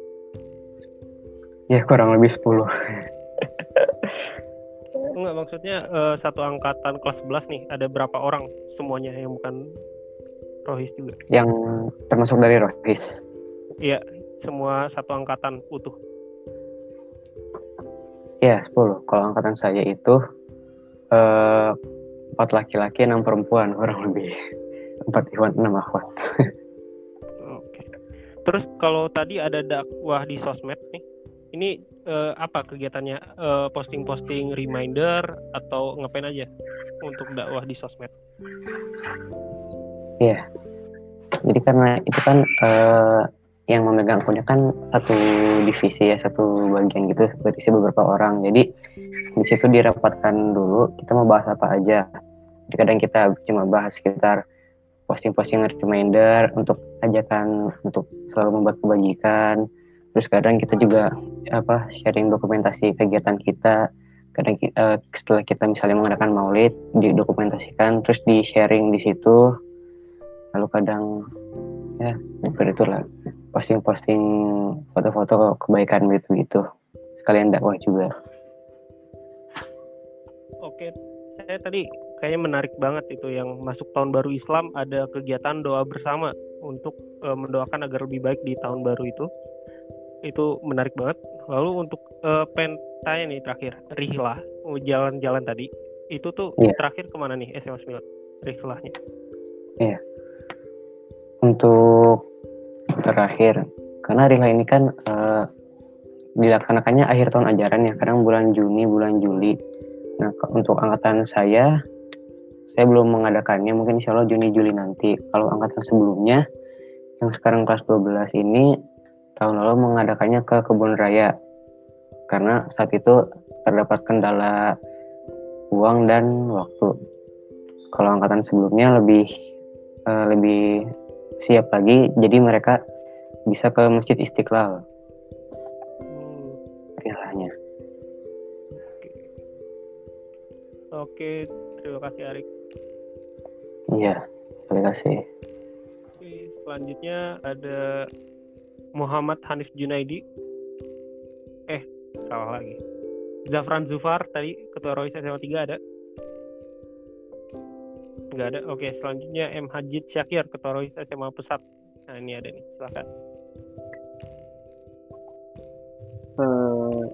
[1.70, 2.42] ya kurang lebih 10
[5.16, 8.44] Enggak maksudnya uh, satu angkatan kelas 11 nih ada berapa orang
[8.76, 9.64] semuanya yang bukan
[10.68, 11.16] Rohis juga?
[11.32, 11.48] Yang
[12.10, 13.22] termasuk dari Rohis.
[13.80, 14.02] Iya,
[14.42, 15.94] semua satu angkatan utuh.
[18.44, 19.08] Iya, 10.
[19.08, 20.20] Kalau angkatan saya itu
[21.14, 21.70] uh,
[22.36, 24.34] empat laki-laki, enam perempuan, orang lebih.
[25.08, 26.04] Empat ikhwan, enam akhwat.
[28.46, 31.02] terus kalau tadi ada dakwah di sosmed nih
[31.54, 31.68] ini
[32.06, 36.46] uh, apa kegiatannya uh, posting-posting reminder atau ngapain aja
[37.02, 38.10] untuk dakwah di sosmed
[40.16, 40.48] Iya.
[41.44, 43.22] Jadi karena itu kan uh,
[43.66, 45.12] yang memegang akunnya kan satu
[45.66, 48.46] divisi ya, satu bagian gitu berisi beberapa orang.
[48.46, 48.72] Jadi
[49.36, 52.08] di situ dirapatkan dulu kita mau bahas apa aja.
[52.70, 54.46] Jadi kadang kita cuma bahas sekitar
[55.06, 59.64] posting-posting reminder untuk ajakan untuk selalu membuat kebajikan.
[60.12, 61.16] Terus kadang kita juga
[61.48, 63.88] apa sharing dokumentasi kegiatan kita.
[64.36, 69.56] Kadang uh, setelah kita misalnya mengadakan maulid didokumentasikan terus di sharing di situ
[70.56, 71.04] lalu kadang
[72.00, 73.00] ya seperti itulah
[73.52, 74.22] posting-posting
[74.96, 76.60] foto-foto kebaikan gitu gitu
[77.20, 78.08] sekalian dakwah juga
[80.64, 80.88] oke
[81.36, 81.84] saya tadi
[82.20, 86.32] kayaknya menarik banget itu yang masuk tahun baru Islam ada kegiatan doa bersama
[86.66, 89.26] untuk e, mendoakan agar lebih baik di tahun baru itu.
[90.26, 91.22] Itu menarik banget.
[91.46, 94.42] Lalu untuk e, pentanya nih terakhir rihlah
[94.82, 95.70] jalan-jalan tadi.
[96.10, 96.74] Itu tuh yeah.
[96.74, 98.94] terakhir ke mana nih SMA 9 rihlahnya.
[99.78, 99.94] Iya.
[99.94, 100.00] Yeah
[101.46, 102.26] untuk
[103.02, 103.66] terakhir
[104.02, 105.44] karena Rila ini kan uh,
[106.36, 109.56] dilaksanakannya akhir tahun ajaran ya kadang bulan Juni bulan Juli.
[110.20, 111.80] Nah untuk angkatan saya
[112.76, 113.72] saya belum mengadakannya.
[113.72, 115.16] Mungkin insya Allah Juni Juli nanti.
[115.32, 116.44] Kalau angkatan sebelumnya
[117.24, 118.76] yang sekarang kelas 12 ini
[119.40, 121.32] tahun lalu mengadakannya ke kebun raya.
[122.28, 123.24] Karena saat itu
[123.64, 124.76] terdapat kendala
[125.72, 126.92] uang dan waktu.
[127.96, 129.24] Kalau angkatan sebelumnya lebih
[130.04, 130.84] uh, lebih
[131.40, 132.84] siap lagi jadi mereka
[133.48, 134.84] bisa ke masjid istiqlal.
[136.04, 136.52] Hmm.
[138.76, 139.10] oke.
[140.92, 142.46] oke terima kasih Arik.
[143.94, 144.26] Iya
[144.66, 145.22] terima kasih.
[146.10, 148.10] Oke, selanjutnya ada
[148.90, 150.26] Muhammad Hanif Junaidi.
[151.70, 151.86] Eh
[152.26, 152.74] salah lagi.
[153.46, 155.78] Zafran Zufar tadi ketua Rois SMA 3 ada?
[158.34, 158.60] Nggak ada.
[158.66, 159.70] Oke selanjutnya M.
[159.70, 161.62] Hajid Syakir ketua Rois SMA Pusat.
[162.10, 163.06] Nah ini ada nih silakan.
[166.36, 167.06] Uh,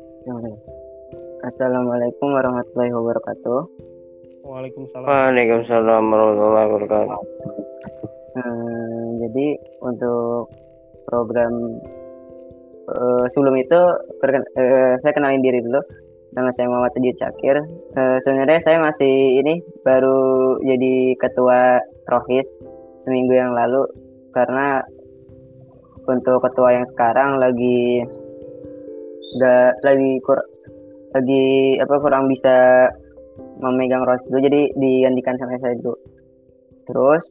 [1.47, 3.92] Assalamualaikum warahmatullahi wabarakatuh
[4.43, 5.07] Waalaikumsalam.
[5.07, 7.19] Waalaikumsalam warahmatullahi wabarakatuh.
[8.33, 9.47] Uh, jadi
[9.87, 10.51] untuk
[11.07, 11.53] program
[12.91, 15.79] uh, sebelum itu uh, saya kenalin diri dulu.
[16.33, 17.57] Nama saya Muhammad Tajid Syakir.
[17.95, 21.79] Uh, sebenarnya saya masih ini baru jadi ketua
[22.11, 22.49] Rohis
[23.07, 23.87] seminggu yang lalu.
[24.35, 24.83] Karena
[26.11, 28.03] untuk ketua yang sekarang lagi
[29.39, 30.41] nggak lagi kur
[31.15, 32.89] lagi apa kurang bisa
[33.61, 35.97] memegang rohis dulu jadi digantikan sama saya dulu.
[36.89, 37.25] Terus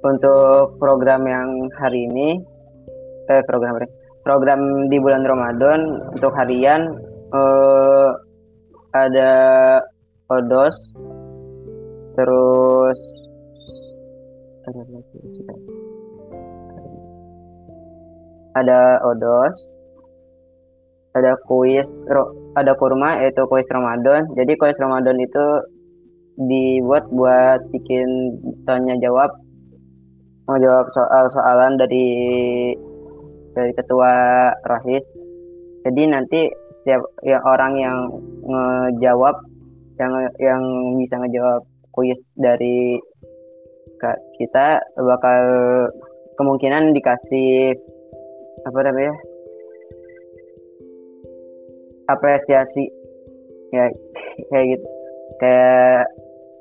[0.00, 2.40] untuk program yang hari ini
[3.30, 3.78] eh program
[4.24, 5.80] program di bulan Ramadan
[6.16, 6.96] untuk harian
[7.32, 8.16] uh,
[8.96, 9.32] ada
[10.30, 10.76] odos
[12.16, 12.98] terus
[18.56, 19.56] ada odos
[21.14, 21.86] ada kuis
[22.54, 24.30] ada kurma yaitu kuis Ramadan.
[24.38, 25.44] Jadi kuis Ramadan itu
[26.40, 29.34] dibuat buat bikin tanya jawab
[30.48, 32.08] mau jawab soal-soalan dari
[33.54, 34.12] dari ketua
[34.66, 35.04] Rahis.
[35.86, 36.40] Jadi nanti
[36.80, 37.98] setiap ya orang yang
[38.44, 39.36] ngejawab
[40.00, 40.62] yang yang
[41.00, 42.98] bisa ngejawab kuis dari
[44.40, 45.42] kita bakal
[46.40, 47.76] kemungkinan dikasih
[48.64, 49.12] apa namanya
[52.16, 52.84] apresiasi.
[53.70, 53.90] Ya
[54.50, 54.86] kayak gitu.
[55.38, 56.10] Kayak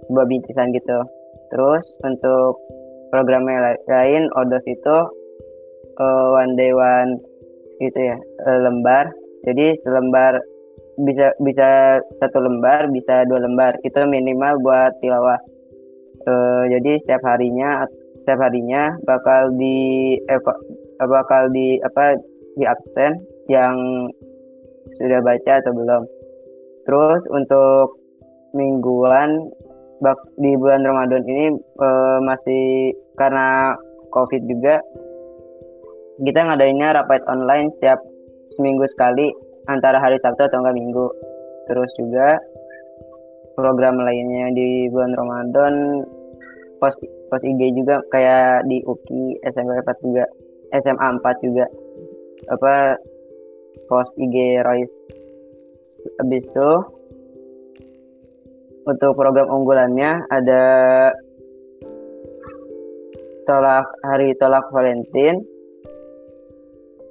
[0.05, 0.99] sebuah bintisan gitu.
[1.49, 2.61] Terus untuk
[3.09, 4.97] programnya lain odos itu
[5.97, 7.17] uh, one day one
[7.79, 9.09] itu ya eh, lembar.
[9.47, 10.43] Jadi selembar
[10.99, 13.79] bisa bisa satu lembar bisa dua lembar.
[13.87, 15.39] Itu minimal buat tilawah.
[16.27, 16.33] E,
[16.75, 17.87] jadi setiap harinya
[18.19, 20.41] setiap harinya bakal di eh,
[20.99, 22.19] bakal di apa
[22.59, 24.11] di absen yang
[24.99, 26.03] sudah baca atau belum
[26.83, 27.99] terus untuk
[28.53, 29.49] mingguan
[29.99, 31.89] bak di bulan Ramadan ini e,
[32.23, 33.75] masih karena
[34.15, 34.79] covid juga
[36.23, 37.99] kita ngadainnya rapat online setiap
[38.59, 39.31] seminggu sekali
[39.71, 41.07] antara hari Sabtu atau enggak Minggu.
[41.69, 42.35] Terus juga
[43.55, 46.03] program lainnya di bulan Ramadan
[46.79, 50.23] post post IG juga kayak di UKI SMA 4 juga
[50.79, 51.65] SMA 4 juga
[52.55, 52.95] apa
[53.89, 54.95] post IG Royce.
[56.21, 56.71] Habis itu
[58.87, 60.63] untuk program unggulannya ada
[63.49, 65.41] tolak hari tolak Valentine.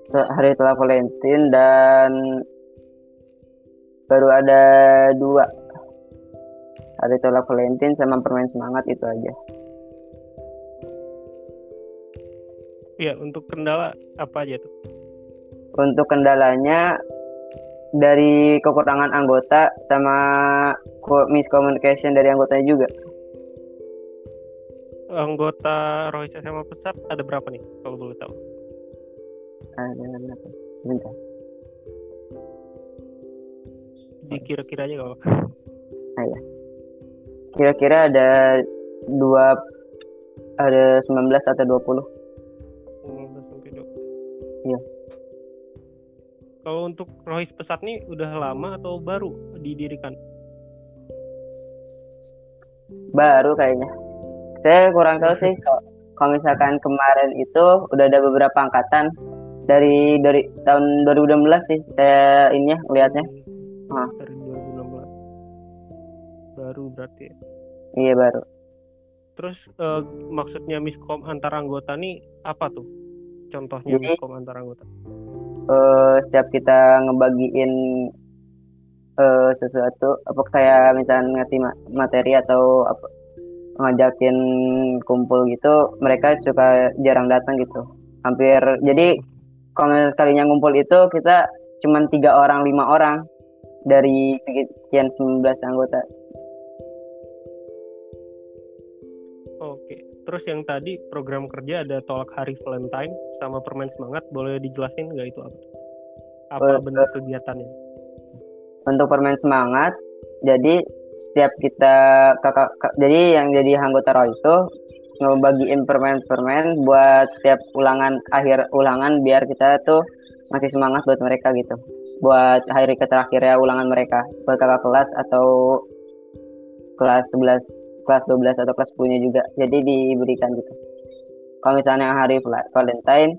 [0.09, 2.11] Hari telah Valentine dan
[4.09, 4.63] baru ada
[5.13, 5.45] dua.
[7.05, 9.35] Hari telah Valentine sama permain semangat itu aja.
[12.99, 14.73] Iya, untuk kendala apa aja tuh?
[15.79, 16.99] Untuk kendalanya
[17.95, 20.17] dari kekurangan anggota sama
[21.33, 22.89] miscommunication dari anggotanya juga
[25.09, 28.35] Anggota Royce SMA Pesat ada berapa nih kalau boleh tahu?
[29.79, 30.05] ada
[30.37, 30.49] apa?
[30.85, 31.15] sebentar
[34.29, 35.17] Dikira-kira aja kalau
[37.57, 38.29] kira-kira ada
[39.09, 39.57] dua
[40.61, 42.05] ada 19 atau 20
[43.09, 44.69] 19 sampai 20.
[44.69, 44.79] Iya.
[46.69, 50.13] Kalau untuk Royce Pesat nih udah lama atau baru didirikan?
[53.09, 53.89] baru kayaknya
[54.61, 55.81] saya kurang tahu sih kalau,
[56.17, 59.09] kalau misalkan kemarin itu udah ada beberapa angkatan
[59.65, 63.25] dari dari tahun 2016 sih saya ininya lihatnya
[63.89, 64.05] Ah.
[64.21, 66.53] Dari 2016.
[66.53, 67.35] Baru berarti ya.
[67.97, 68.45] iya baru
[69.41, 72.85] Terus eh, maksudnya miskom antar anggota nih apa tuh?
[73.49, 74.85] Contohnya Jadi- miskom antar anggota.
[75.69, 77.73] Eh setiap kita ngebagiin
[79.19, 83.07] eh sesuatu apa kayak misalnya ngasih ma- materi atau apa
[83.79, 84.37] ngajakin
[85.07, 87.85] kumpul gitu mereka suka jarang datang gitu.
[88.27, 89.21] Hampir jadi
[89.79, 91.47] kalau sekalinya ngumpul itu kita
[91.87, 93.23] cuman tiga orang lima orang
[93.87, 96.03] dari sekian 19 anggota
[99.59, 99.97] Oke.
[100.29, 103.11] Terus yang tadi program kerja ada tolak hari Valentine
[103.43, 105.59] sama permen semangat, boleh dijelasin nggak itu apa?
[106.49, 106.81] Apa Boleh.
[106.85, 107.89] bentuk kegiatannya?
[108.89, 109.93] untuk permen semangat
[110.41, 110.81] jadi
[111.29, 111.97] setiap kita
[112.41, 114.71] kakak kak- jadi yang jadi anggota Royce tuh
[115.19, 120.07] ngebagiin permen-permen buat setiap ulangan akhir ulangan biar kita tuh
[120.55, 121.75] masih semangat buat mereka gitu
[122.23, 125.79] buat hari ke terakhirnya ulangan mereka buat kakak kelas atau
[127.03, 130.73] kelas 11 kelas 12 atau kelas 10 nya juga jadi diberikan gitu
[131.61, 133.37] kalau misalnya hari Val- Valentine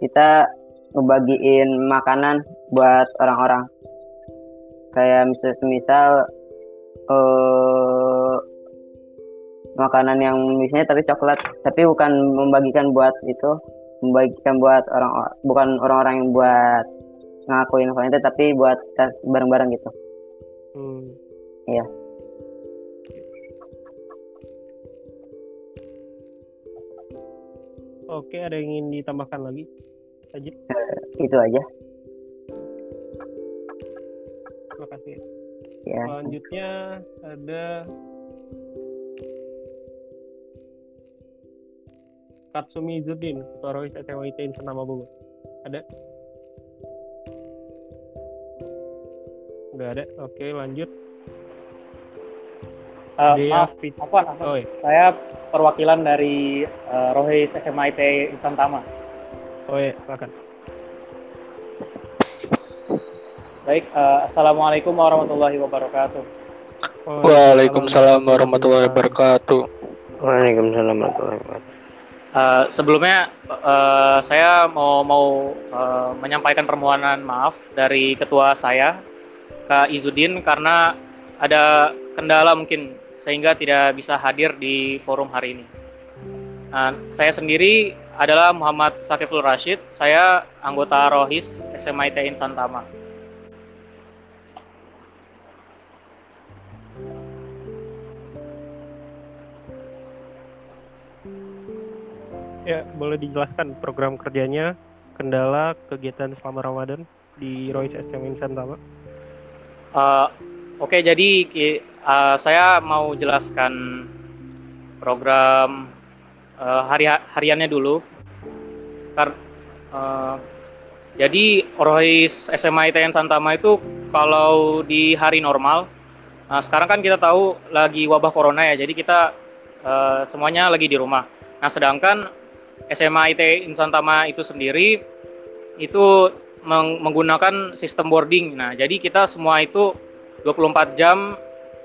[0.00, 0.48] kita
[0.96, 2.40] ngebagiin makanan
[2.72, 3.68] buat orang-orang
[4.96, 6.10] kayak misal semisal
[7.12, 8.36] eh
[9.76, 13.50] makanan yang misalnya tapi coklat tapi bukan membagikan buat itu
[14.04, 15.12] membagikan buat orang
[15.44, 16.84] bukan orang-orang yang buat
[17.48, 18.80] ngakuin Valentine tapi buat
[19.28, 19.92] bareng-bareng gitu
[20.72, 21.04] Hmm.
[21.68, 21.84] Iya.
[28.12, 29.64] Oke, ada yang ingin ditambahkan lagi?
[30.36, 30.52] Aja.
[31.20, 31.62] itu aja
[34.68, 35.16] Terima kasih.
[35.88, 36.68] ya Selanjutnya
[37.24, 37.64] ada
[42.52, 45.08] Katsumi Zudin, Ketua Rois SMA IT Insan Nama Bogor.
[45.64, 45.80] Ada?
[49.72, 50.04] Nggak ada.
[50.20, 50.90] Oke, lanjut.
[53.12, 54.46] Eh, Dea maaf, Afwan, Afwan.
[54.48, 54.66] Oh, iya.
[54.80, 55.04] saya
[55.52, 58.00] perwakilan dari eh, Rohis SMA IT
[58.32, 58.80] Insan Tama.
[59.68, 60.32] Oh iya, silakan.
[63.68, 66.24] Baik, eh, Assalamualaikum warahmatullahi wabarakatuh.
[67.04, 69.60] Waalaikumsalam warahmatullahi wabarakatuh.
[70.24, 71.72] Waalaikumsalam warahmatullahi wabarakatuh.
[72.32, 79.04] Eh, sebelumnya eh, saya mau mau eh, menyampaikan permohonan maaf dari ketua saya
[79.68, 80.96] Kak Izudin karena
[81.36, 85.66] ada kendala mungkin sehingga tidak bisa hadir di forum hari ini.
[86.74, 89.78] Nah, saya sendiri adalah Muhammad Sakiful Rashid.
[89.94, 92.82] Saya anggota Rohis SMA IT Insan Tama.
[102.66, 104.74] Ya, boleh dijelaskan program kerjanya,
[105.14, 107.06] kendala, kegiatan selama Ramadan
[107.38, 108.78] di Rois SMA Insan Tama?
[109.92, 110.28] Eh,
[110.82, 111.46] Oke, jadi
[112.02, 114.04] eh, saya mau jelaskan
[114.98, 115.90] program
[116.58, 118.02] eh, hari hariannya dulu.
[119.14, 119.38] Kar-
[119.92, 120.36] eh,
[121.18, 121.44] jadi
[121.76, 123.76] Rohis SMA ITN Santama itu
[124.08, 125.84] kalau di hari normal,
[126.48, 129.20] nah sekarang kan kita tahu lagi wabah corona ya, jadi kita
[129.84, 131.24] eh, semuanya lagi di rumah.
[131.62, 132.26] Nah, sedangkan
[132.90, 134.98] SMA IT Insantama itu sendiri
[135.78, 136.04] itu
[136.66, 138.58] meng- menggunakan sistem boarding.
[138.58, 139.94] Nah, jadi kita semua itu
[140.42, 141.38] 24 jam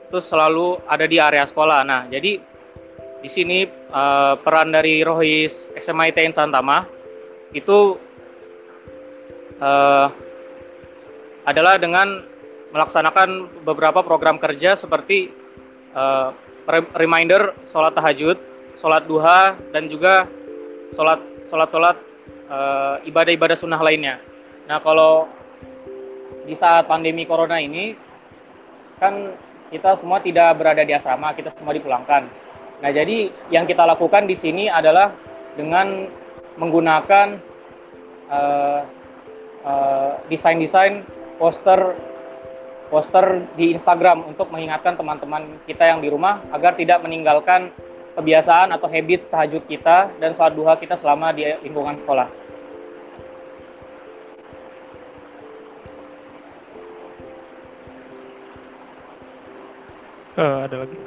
[0.08, 1.84] itu selalu ada di area sekolah.
[1.84, 2.40] Nah, jadi
[3.20, 6.88] di sini eh, peran dari Rohis SMA IT Insantama
[7.52, 8.00] itu
[9.60, 10.08] eh,
[11.48, 12.24] adalah dengan
[12.68, 15.32] melaksanakan beberapa program kerja seperti
[16.68, 18.36] re- reminder sholat tahajud,
[18.78, 20.28] sholat duha, dan juga
[20.92, 21.96] sholat sholat sholat
[22.52, 24.20] eh, ibadah-ibadah sunnah lainnya.
[24.68, 25.32] Nah kalau
[26.44, 27.96] di saat pandemi corona ini
[29.00, 29.36] kan
[29.72, 32.28] kita semua tidak berada di asrama, kita semua dipulangkan.
[32.80, 35.12] Nah jadi yang kita lakukan di sini adalah
[35.58, 36.08] dengan
[36.58, 37.42] menggunakan
[38.30, 38.82] uh,
[39.66, 41.02] uh, desain-desain
[41.42, 41.98] poster
[42.88, 47.74] poster di Instagram untuk mengingatkan teman-teman kita yang di rumah agar tidak meninggalkan
[48.16, 52.47] kebiasaan atau habits tahajud kita dan sholat duha kita selama di lingkungan sekolah.
[60.38, 60.98] Uh, ada lagi.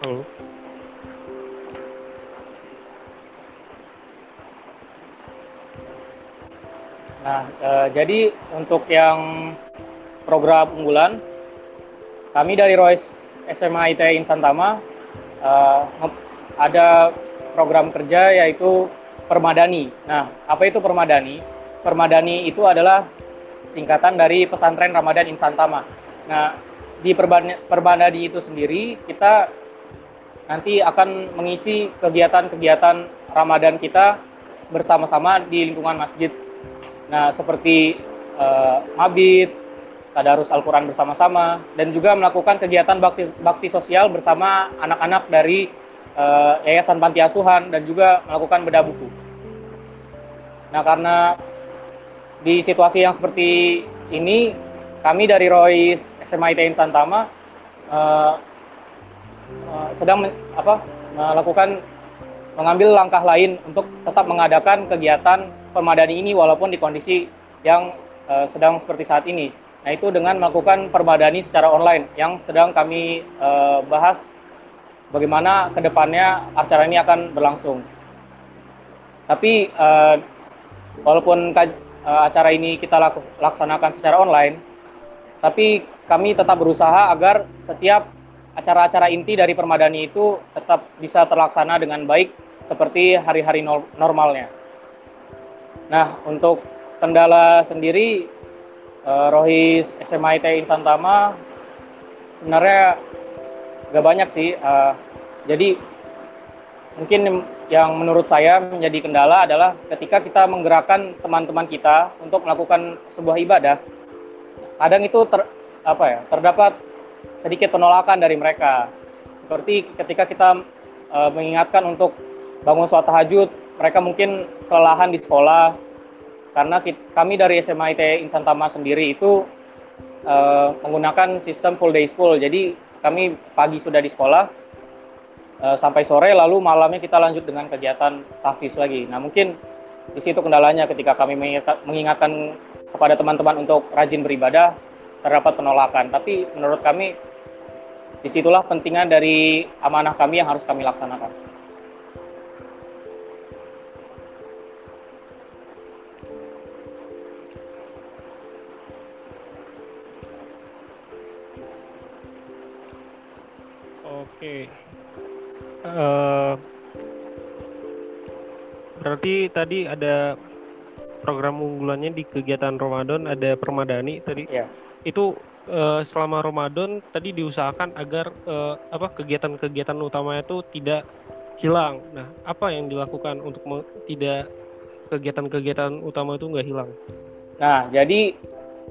[0.00, 0.24] Halo.
[7.20, 9.52] Nah, eh, jadi untuk yang
[10.24, 11.20] program unggulan,
[12.32, 14.80] kami dari Royce SMA IT Insan Tama
[15.44, 15.80] eh,
[16.56, 17.12] ada
[17.52, 18.88] program kerja yaitu
[19.28, 19.92] Permadani.
[20.08, 21.59] Nah, apa itu Permadani?
[21.80, 23.08] Permadani itu adalah
[23.72, 25.80] singkatan dari Pesantren Ramadan Insan Tama.
[26.28, 26.54] Nah,
[27.00, 27.16] di
[27.66, 29.48] Permadani itu sendiri kita
[30.50, 32.96] nanti akan mengisi kegiatan-kegiatan
[33.32, 34.18] Ramadan kita
[34.70, 36.30] bersama-sama di lingkungan masjid
[37.10, 37.98] Nah, seperti
[38.38, 39.50] uh, mabit,
[40.14, 45.66] tadarus Al-Quran bersama-sama, dan juga melakukan kegiatan bakti, bakti sosial bersama anak-anak dari
[46.14, 49.10] uh, Yayasan Panti Asuhan dan juga melakukan bedah buku.
[50.70, 51.34] Nah, karena
[52.40, 54.56] di situasi yang seperti ini,
[55.04, 57.28] kami dari Royce SMA ITN Santama
[57.88, 58.36] uh,
[59.68, 60.80] uh, sedang men, apa,
[61.16, 61.80] melakukan
[62.56, 67.28] mengambil langkah lain untuk tetap mengadakan kegiatan permadani ini walaupun di kondisi
[67.62, 67.94] yang
[68.28, 69.52] uh, sedang seperti saat ini.
[69.80, 74.20] Nah itu dengan melakukan permadani secara online yang sedang kami uh, bahas
[75.08, 77.80] bagaimana ke depannya acara ini akan berlangsung.
[79.24, 80.20] Tapi uh,
[81.06, 81.54] walaupun
[82.04, 82.96] uh, acara ini kita
[83.40, 84.60] laksanakan secara online,
[85.40, 88.08] tapi kami tetap berusaha agar setiap
[88.58, 92.34] acara-acara inti dari permadani itu tetap bisa terlaksana dengan baik
[92.66, 93.62] seperti hari-hari
[93.96, 94.50] normalnya.
[95.90, 96.62] Nah, untuk
[97.02, 98.26] kendala sendiri
[99.06, 101.34] uh, Rohis SMA IT Insan Tama
[102.40, 103.00] sebenarnya
[103.90, 104.54] gak banyak sih.
[104.60, 104.92] Uh,
[105.48, 105.74] jadi
[106.98, 113.36] mungkin yang menurut saya menjadi kendala adalah ketika kita menggerakkan teman-teman kita untuk melakukan sebuah
[113.38, 113.76] ibadah,
[114.80, 115.46] kadang itu ter,
[115.86, 116.72] apa ya terdapat
[117.46, 118.90] sedikit penolakan dari mereka.
[119.46, 120.50] Seperti ketika kita
[121.10, 122.14] uh, mengingatkan untuk
[122.62, 125.74] bangun sholat tahajud, mereka mungkin kelelahan di sekolah
[126.50, 126.82] karena
[127.14, 129.46] kami dari SMA IT Insan Tama sendiri itu
[130.26, 132.34] uh, menggunakan sistem full day school.
[132.34, 134.59] Jadi kami pagi sudah di sekolah
[135.60, 139.06] uh, sampai sore lalu malamnya kita lanjut dengan kegiatan tahfiz lagi.
[139.06, 139.56] Nah, mungkin
[140.10, 141.38] di situ kendalanya ketika kami
[141.86, 142.56] mengingatkan
[142.90, 144.74] kepada teman-teman untuk rajin beribadah
[145.22, 146.10] terdapat penolakan.
[146.10, 147.14] Tapi menurut kami
[148.20, 151.30] di situlah pentingan dari amanah kami yang harus kami laksanakan.
[164.40, 164.79] Oke.
[165.90, 166.54] Uh,
[169.00, 170.36] berarti tadi ada
[171.20, 174.48] program unggulannya di kegiatan Ramadan ada permadani tadi.
[174.48, 174.66] Ya.
[175.04, 175.36] Itu
[175.68, 181.04] uh, selama Ramadan tadi diusahakan agar uh, apa kegiatan-kegiatan utama itu tidak
[181.60, 182.00] hilang.
[182.16, 183.62] Nah, apa yang dilakukan untuk
[184.08, 184.48] tidak
[185.12, 186.90] kegiatan-kegiatan utama itu nggak hilang?
[187.60, 188.32] Nah, jadi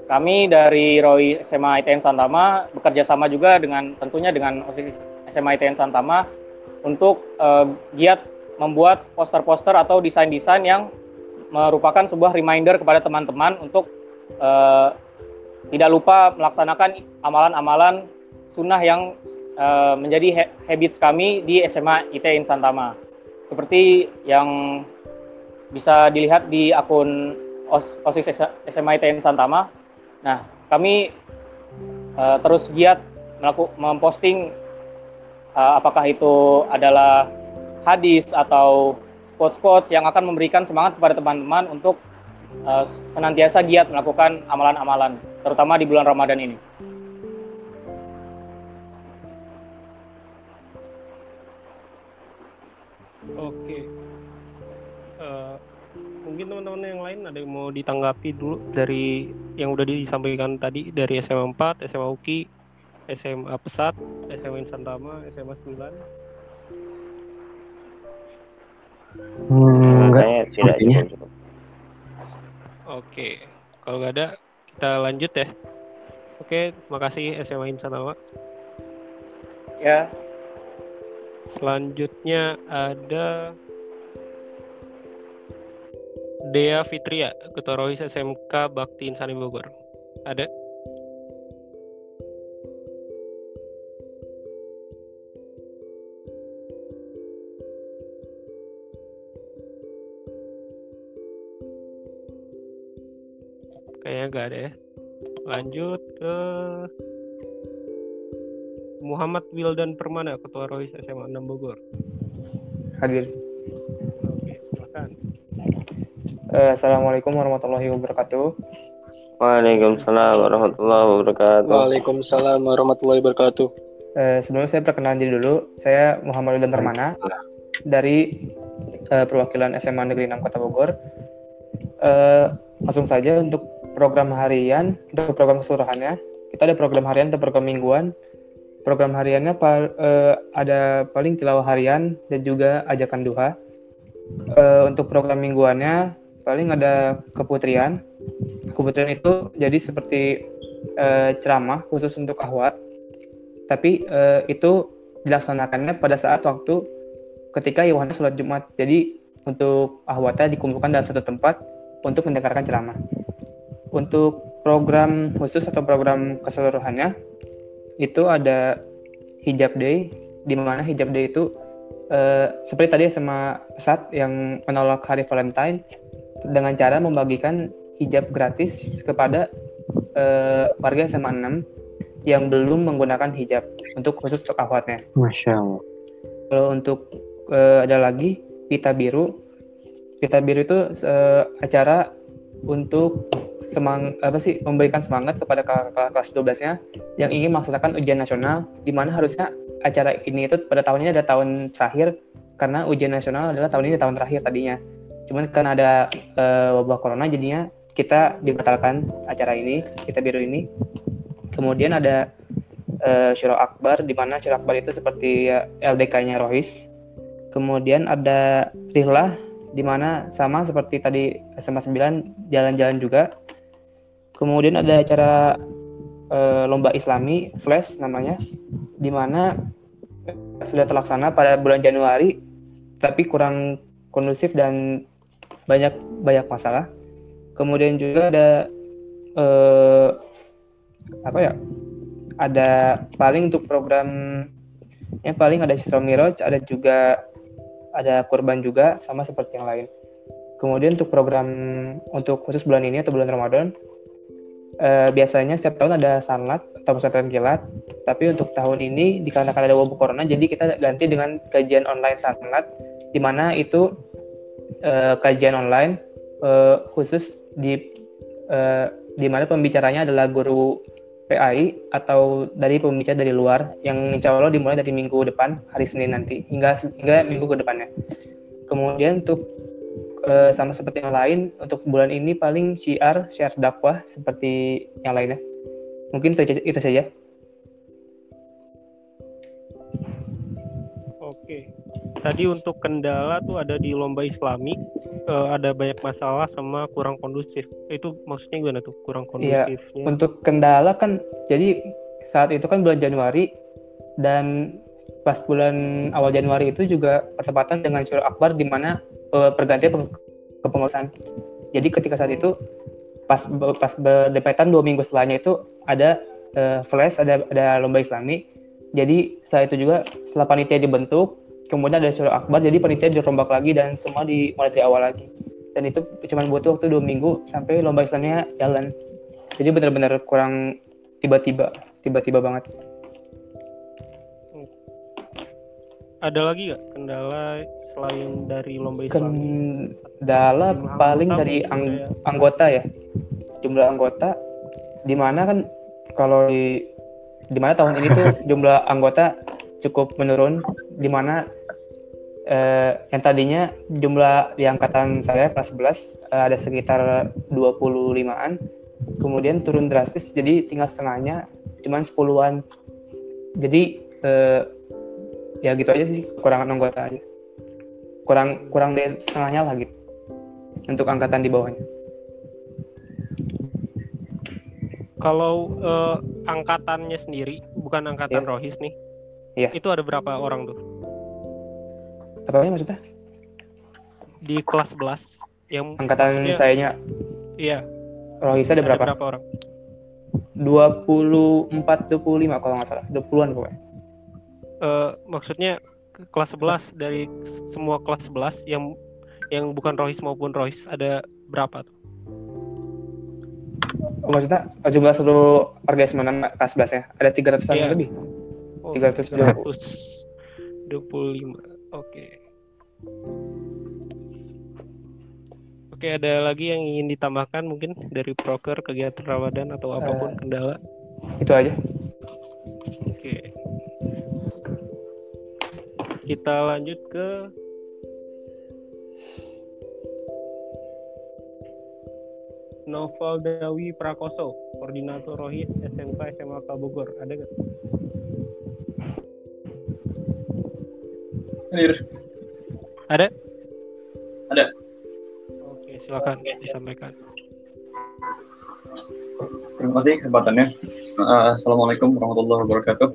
[0.06, 5.02] kami dari Roy SMA ITN Santama bekerja sama juga dengan tentunya dengan OSIS
[5.34, 6.26] SMA ITN Santama
[6.84, 8.23] untuk uh, giat
[8.59, 10.91] membuat poster-poster atau desain-desain yang
[11.49, 13.89] merupakan sebuah reminder kepada teman-teman untuk
[14.38, 14.93] uh,
[15.71, 18.05] tidak lupa melaksanakan amalan-amalan
[18.53, 19.15] sunnah yang
[19.57, 22.93] uh, menjadi habits kami di SMA ITN Santama.
[23.49, 24.82] Seperti yang
[25.73, 27.38] bisa dilihat di akun
[28.05, 29.69] OSIS SMA ITN Santama.
[30.25, 31.13] Nah, kami
[32.17, 33.01] uh, terus giat
[33.39, 34.51] melakukan memposting
[35.56, 37.30] uh, apakah itu adalah
[37.88, 38.97] hadis atau
[39.39, 41.95] quotes-quotes yang akan memberikan semangat kepada teman-teman untuk
[42.68, 42.84] uh,
[43.16, 46.58] senantiasa giat melakukan amalan-amalan, terutama di bulan Ramadan ini.
[53.39, 53.88] Oke,
[55.24, 55.56] uh,
[56.28, 61.24] mungkin teman-teman yang lain ada yang mau ditanggapi dulu dari yang udah disampaikan tadi dari
[61.24, 62.59] SMA 4, SMA UKI,
[63.18, 63.97] SMA Pesat,
[64.30, 65.89] SMA Insan Rama, SMA 9.
[69.49, 70.53] Hmm, enggak.
[70.53, 70.78] Tidak
[71.10, 71.30] cukup.
[72.89, 73.41] Oke,
[73.82, 74.28] kalau nggak ada
[74.74, 75.47] kita lanjut ya.
[76.41, 78.14] Oke, makasih SMA Insan Rama.
[79.80, 80.12] Ya,
[81.57, 83.57] Selanjutnya ada
[86.53, 89.66] Dea Fitria, Ketua Rohis SMK Bakti Insani Bogor.
[90.30, 90.45] Ada?
[104.30, 104.71] Nggak ada ya.
[105.49, 106.36] Lanjut ke
[109.01, 111.82] Muhammad Wildan Permana, Ketua Rohis SMA 6 Bogor.
[113.01, 113.25] Hadir.
[114.27, 115.09] Oke, silakan.
[116.53, 118.47] Eh, Assalamualaikum warahmatullahi wabarakatuh.
[119.39, 121.71] Waalaikumsalam warahmatullahi wabarakatuh.
[121.71, 123.67] Waalaikumsalam warahmatullahi wabarakatuh.
[124.19, 125.80] Eh, sebelumnya saya perkenalan diri dulu.
[125.80, 127.15] Saya Muhammad Wildan Permana
[127.88, 128.49] dari
[129.09, 130.89] eh, perwakilan SMA Negeri 6 Kota Bogor.
[132.03, 132.45] Eh,
[132.84, 133.63] langsung saja untuk
[134.00, 136.16] program harian, untuk program keseluruhannya.
[136.56, 138.16] Kita ada program harian atau program mingguan.
[138.88, 143.50] Program hariannya pa- eh, ada paling tilawah harian dan juga ajakan duha.
[144.56, 146.16] Eh, untuk program mingguannya
[146.47, 148.00] paling ada keputrian.
[148.72, 150.47] Keputrian itu jadi seperti
[150.95, 152.80] eh, ceramah khusus untuk ahwat
[153.70, 154.89] tapi eh, itu
[155.22, 156.82] dilaksanakannya pada saat waktu
[157.54, 158.66] ketika Yohanes sholat Jumat.
[158.74, 161.62] Jadi untuk ahwatnya dikumpulkan dalam satu tempat
[162.02, 162.97] untuk mendengarkan ceramah.
[163.90, 167.16] Untuk program khusus atau program keseluruhannya
[167.98, 168.80] itu ada
[169.44, 170.14] hijab day
[170.46, 171.52] di mana hijab day itu
[172.14, 175.84] eh, seperti tadi sama Sat yang menolak hari Valentine
[176.46, 179.52] dengan cara membagikan hijab gratis kepada
[180.16, 183.64] eh, warga SMA 6 yang belum menggunakan hijab
[183.96, 185.04] untuk khusus untuk akhwatnya.
[185.16, 185.82] Masya Allah.
[186.50, 187.00] Kalau untuk
[187.52, 189.40] eh, ada lagi pita biru,
[190.20, 192.12] pita biru itu eh, acara
[192.64, 193.32] untuk
[193.68, 196.72] semang apa sih memberikan semangat kepada kakak kelas 12-nya
[197.20, 199.51] yang ingin melaksanakan ujian nasional di mana harusnya
[199.84, 202.20] acara ini itu pada tahunnya ada tahun terakhir
[202.60, 204.76] karena ujian nasional adalah tahun ini tahun terakhir tadinya.
[205.32, 210.68] Cuman karena ada eh, wabah corona jadinya kita dibatalkan acara ini, kita biru ini.
[211.55, 212.32] Kemudian ada
[212.99, 216.88] eh, Syuro Akbar di mana Syuro Akbar itu seperti ya, LDK-nya Rohis.
[217.49, 221.24] Kemudian ada Rihlah di mana sama seperti tadi
[221.61, 223.24] SMA 9 jalan-jalan juga.
[224.34, 225.59] Kemudian ada acara
[226.32, 228.39] eh, lomba Islami Flash namanya
[228.99, 229.57] di mana
[230.26, 232.39] eh, sudah terlaksana pada bulan Januari
[232.99, 233.80] tapi kurang
[234.11, 235.05] kondusif dan
[235.70, 235.93] banyak
[236.24, 236.89] banyak masalah.
[237.53, 238.47] Kemudian juga ada
[239.36, 240.09] eh,
[241.24, 241.53] apa ya?
[242.39, 242.70] Ada
[243.20, 244.07] paling untuk program
[245.26, 247.20] yang paling ada Isra Miraj, ada juga
[248.00, 249.86] ada kurban juga sama seperti yang lain.
[250.60, 251.47] Kemudian untuk program
[252.16, 253.76] untuk khusus bulan ini atau bulan Ramadan
[254.80, 257.60] eh, biasanya setiap tahun ada sanlat atau pesantren kilat,
[258.08, 262.66] tapi untuk tahun ini dikarenakan ada wabah corona jadi kita ganti dengan kajian online sanlat
[263.12, 263.91] di mana itu
[264.84, 266.00] eh, kajian online
[266.43, 267.76] eh, khusus di
[268.50, 268.88] eh,
[269.20, 270.80] di mana pembicaranya adalah guru
[271.30, 276.17] PAI atau dari pembicara dari luar yang insya Allah dimulai dari minggu depan hari Senin
[276.17, 277.88] nanti hingga hingga minggu ke depannya.
[278.65, 279.45] Kemudian untuk
[280.25, 285.38] eh, sama seperti yang lain untuk bulan ini paling syiar syiar dakwah seperti yang lainnya.
[286.09, 287.05] Mungkin itu, itu saja.
[292.20, 294.76] Tadi untuk kendala tuh ada di lomba Islami
[295.30, 297.64] eh, ada banyak masalah sama kurang kondusif.
[297.88, 300.04] Itu maksudnya gimana tuh kurang Iya, kondusifnya?
[300.04, 301.80] Untuk kendala kan jadi
[302.30, 303.50] saat itu kan bulan Januari
[304.20, 304.76] dan
[305.24, 309.00] pas bulan awal Januari itu juga bertepatan dengan Syuro Akbar di mana
[309.32, 310.12] eh, pergantian peng-
[310.64, 311.12] kepengurusan.
[311.72, 312.58] Jadi ketika saat itu
[313.30, 313.46] pas
[313.78, 315.54] pas berdepatan dua minggu setelahnya itu
[315.86, 316.18] ada
[316.58, 318.44] eh, flash ada ada lomba Islami.
[318.90, 321.38] Jadi setelah itu juga setelah panitia dibentuk
[321.70, 325.30] kemudian ada Syuro Akbar jadi panitia dirombak lagi dan semua dimulai dari awal lagi.
[325.78, 328.89] Dan itu cuma butuh waktu dua minggu sampai lomba Islamnya jalan.
[329.55, 330.82] Jadi benar-benar kurang
[331.22, 332.67] tiba-tiba, tiba-tiba banget.
[336.20, 337.63] Ada lagi nggak kendala
[337.95, 339.39] selain dari lomba Islami?
[340.20, 342.07] Kendala paling dari ang- ya.
[342.28, 342.84] anggota ya,
[343.63, 344.36] jumlah anggota.
[345.07, 345.63] Di mana kan
[346.20, 346.84] kalau di
[347.47, 349.38] di mana tahun ini tuh jumlah anggota
[349.80, 350.59] cukup menurun.
[350.99, 351.47] Di mana
[352.50, 353.62] eh, yang tadinya
[353.93, 357.02] jumlah di angkatan saya kelas 11 eh, ada sekitar
[357.54, 358.58] 25-an.
[359.22, 361.47] Kemudian turun drastis jadi tinggal setengahnya,
[361.86, 362.56] cuman 10-an.
[363.58, 363.82] jadi
[364.24, 364.62] eh,
[365.60, 367.22] ya gitu aja sih kekurangan anggota aja
[368.24, 369.93] kurang kurang dari setengahnya lah gitu
[370.88, 371.86] untuk angkatan di bawahnya
[375.20, 376.16] Kalau eh,
[376.47, 378.47] angkatannya sendiri, bukan angkatan Iya.
[378.47, 378.95] Rohis nih.
[379.60, 379.76] Iya.
[379.76, 380.80] Itu ada berapa orang tuh
[382.46, 383.00] apa ya maksudnya
[384.40, 385.20] di kelas 11
[385.68, 386.90] yang angkatan maksudnya- sayanya
[387.56, 387.84] Iya,
[388.40, 389.04] Rohisa ada berapa?
[389.06, 389.44] berapa orang?
[390.54, 393.80] 24 25 kalau nggak salah 20-an pokoknya
[394.80, 395.72] Eh, maksudnya
[396.10, 397.28] ke- kelas 11 dari
[397.68, 398.96] semua kelas 11 yang
[399.50, 401.96] yang bukan Rohis maupun Rohis ada berapa tuh?
[404.22, 405.52] oh, maksudnya jumlah seluruh
[405.84, 406.24] organisme
[406.54, 407.88] kelas 11 ya ada 300 an Iya.
[407.92, 408.08] lebih
[408.80, 409.76] Oh, 320.
[410.88, 411.78] 325.
[411.90, 412.26] Oke.
[415.90, 420.80] Oke, ada lagi yang ingin ditambahkan mungkin dari proker kegiatan Ramadan atau apa pun kendala?
[421.44, 421.74] itu aja
[423.10, 423.36] Oke.
[426.24, 427.28] Kita lanjut ke
[432.90, 437.14] Novel Dawi Prakoso, Koordinator Rohis SMK SMA Bogor.
[437.22, 437.52] Ada nggak?
[441.70, 442.01] Hadir.
[443.13, 443.30] Ada?
[444.49, 444.65] Ada.
[445.70, 447.13] Oke, silakan disampaikan.
[449.78, 450.74] Terima kasih kesempatannya.
[451.22, 453.09] Uh, Assalamualaikum warahmatullahi wabarakatuh.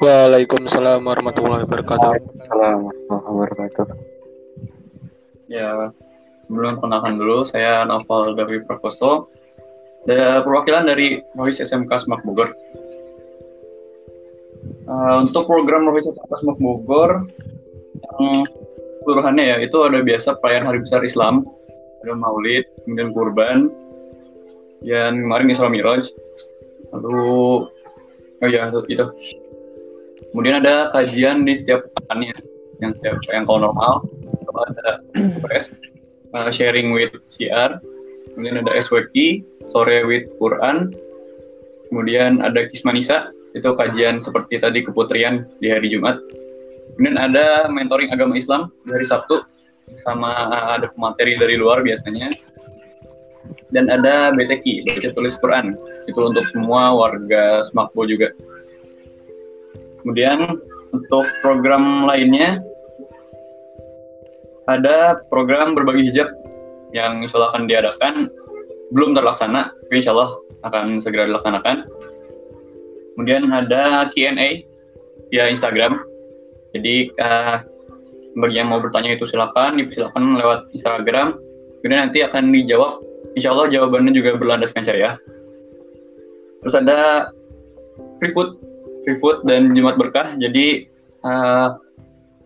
[0.00, 2.10] Waalaikumsalam warahmatullahi wabarakatuh.
[2.48, 3.86] Assalamualaikum wabarakatuh.
[5.52, 5.92] Ya,
[6.48, 9.28] sebelum kenalkan dulu, saya Novel Dawi Prakoso.
[10.08, 12.56] Perwakilan dari Rohis SMK Semak Bogor.
[14.84, 17.24] Uh, untuk program SMK Semak Bogor,
[18.20, 18.44] yang
[19.00, 21.48] keseluruhannya ya, itu ada biasa perayaan Hari Besar Islam,
[22.04, 23.72] ada Maulid, kemudian Kurban,
[24.84, 26.08] dan kemarin Isra Miraj,
[26.92, 27.64] lalu
[28.44, 29.06] oh ya itu.
[30.32, 32.36] Kemudian ada kajian di setiap pekannya,
[32.84, 34.04] yang setiap yang kalau normal.
[34.40, 35.80] Itu ada UPS,
[36.36, 37.80] uh, sharing with CR,
[38.36, 40.92] kemudian ada SWQ, sore with Quran,
[41.88, 46.18] kemudian ada Kismanisa, itu kajian seperti tadi keputrian di hari Jumat.
[46.94, 49.46] Kemudian ada mentoring agama Islam di hari Sabtu,
[50.02, 52.34] sama uh, ada pemateri dari luar biasanya.
[53.70, 55.74] Dan ada BTQ, baca tulis Quran,
[56.06, 58.30] itu untuk semua warga Semakbo juga.
[60.02, 60.62] Kemudian
[60.94, 62.62] untuk program lainnya
[64.70, 66.30] ada program berbagi hijab
[66.94, 68.14] yang insya Allah akan diadakan
[68.94, 71.90] belum terlaksana, tapi insya Allah akan segera dilaksanakan.
[73.14, 74.66] Kemudian ada Q&A
[75.30, 76.02] via Instagram.
[76.74, 77.56] Jadi eh,
[78.34, 81.38] bagi yang mau bertanya itu silakan, silakan lewat Instagram.
[81.80, 83.02] Kemudian nanti akan dijawab.
[83.34, 85.18] Insya Allah jawabannya juga berlandaskan syariah.
[86.62, 87.30] Terus ada
[88.18, 88.58] free food,
[89.06, 90.34] free food dan Jumat berkah.
[90.38, 90.90] Jadi
[91.22, 91.68] eh,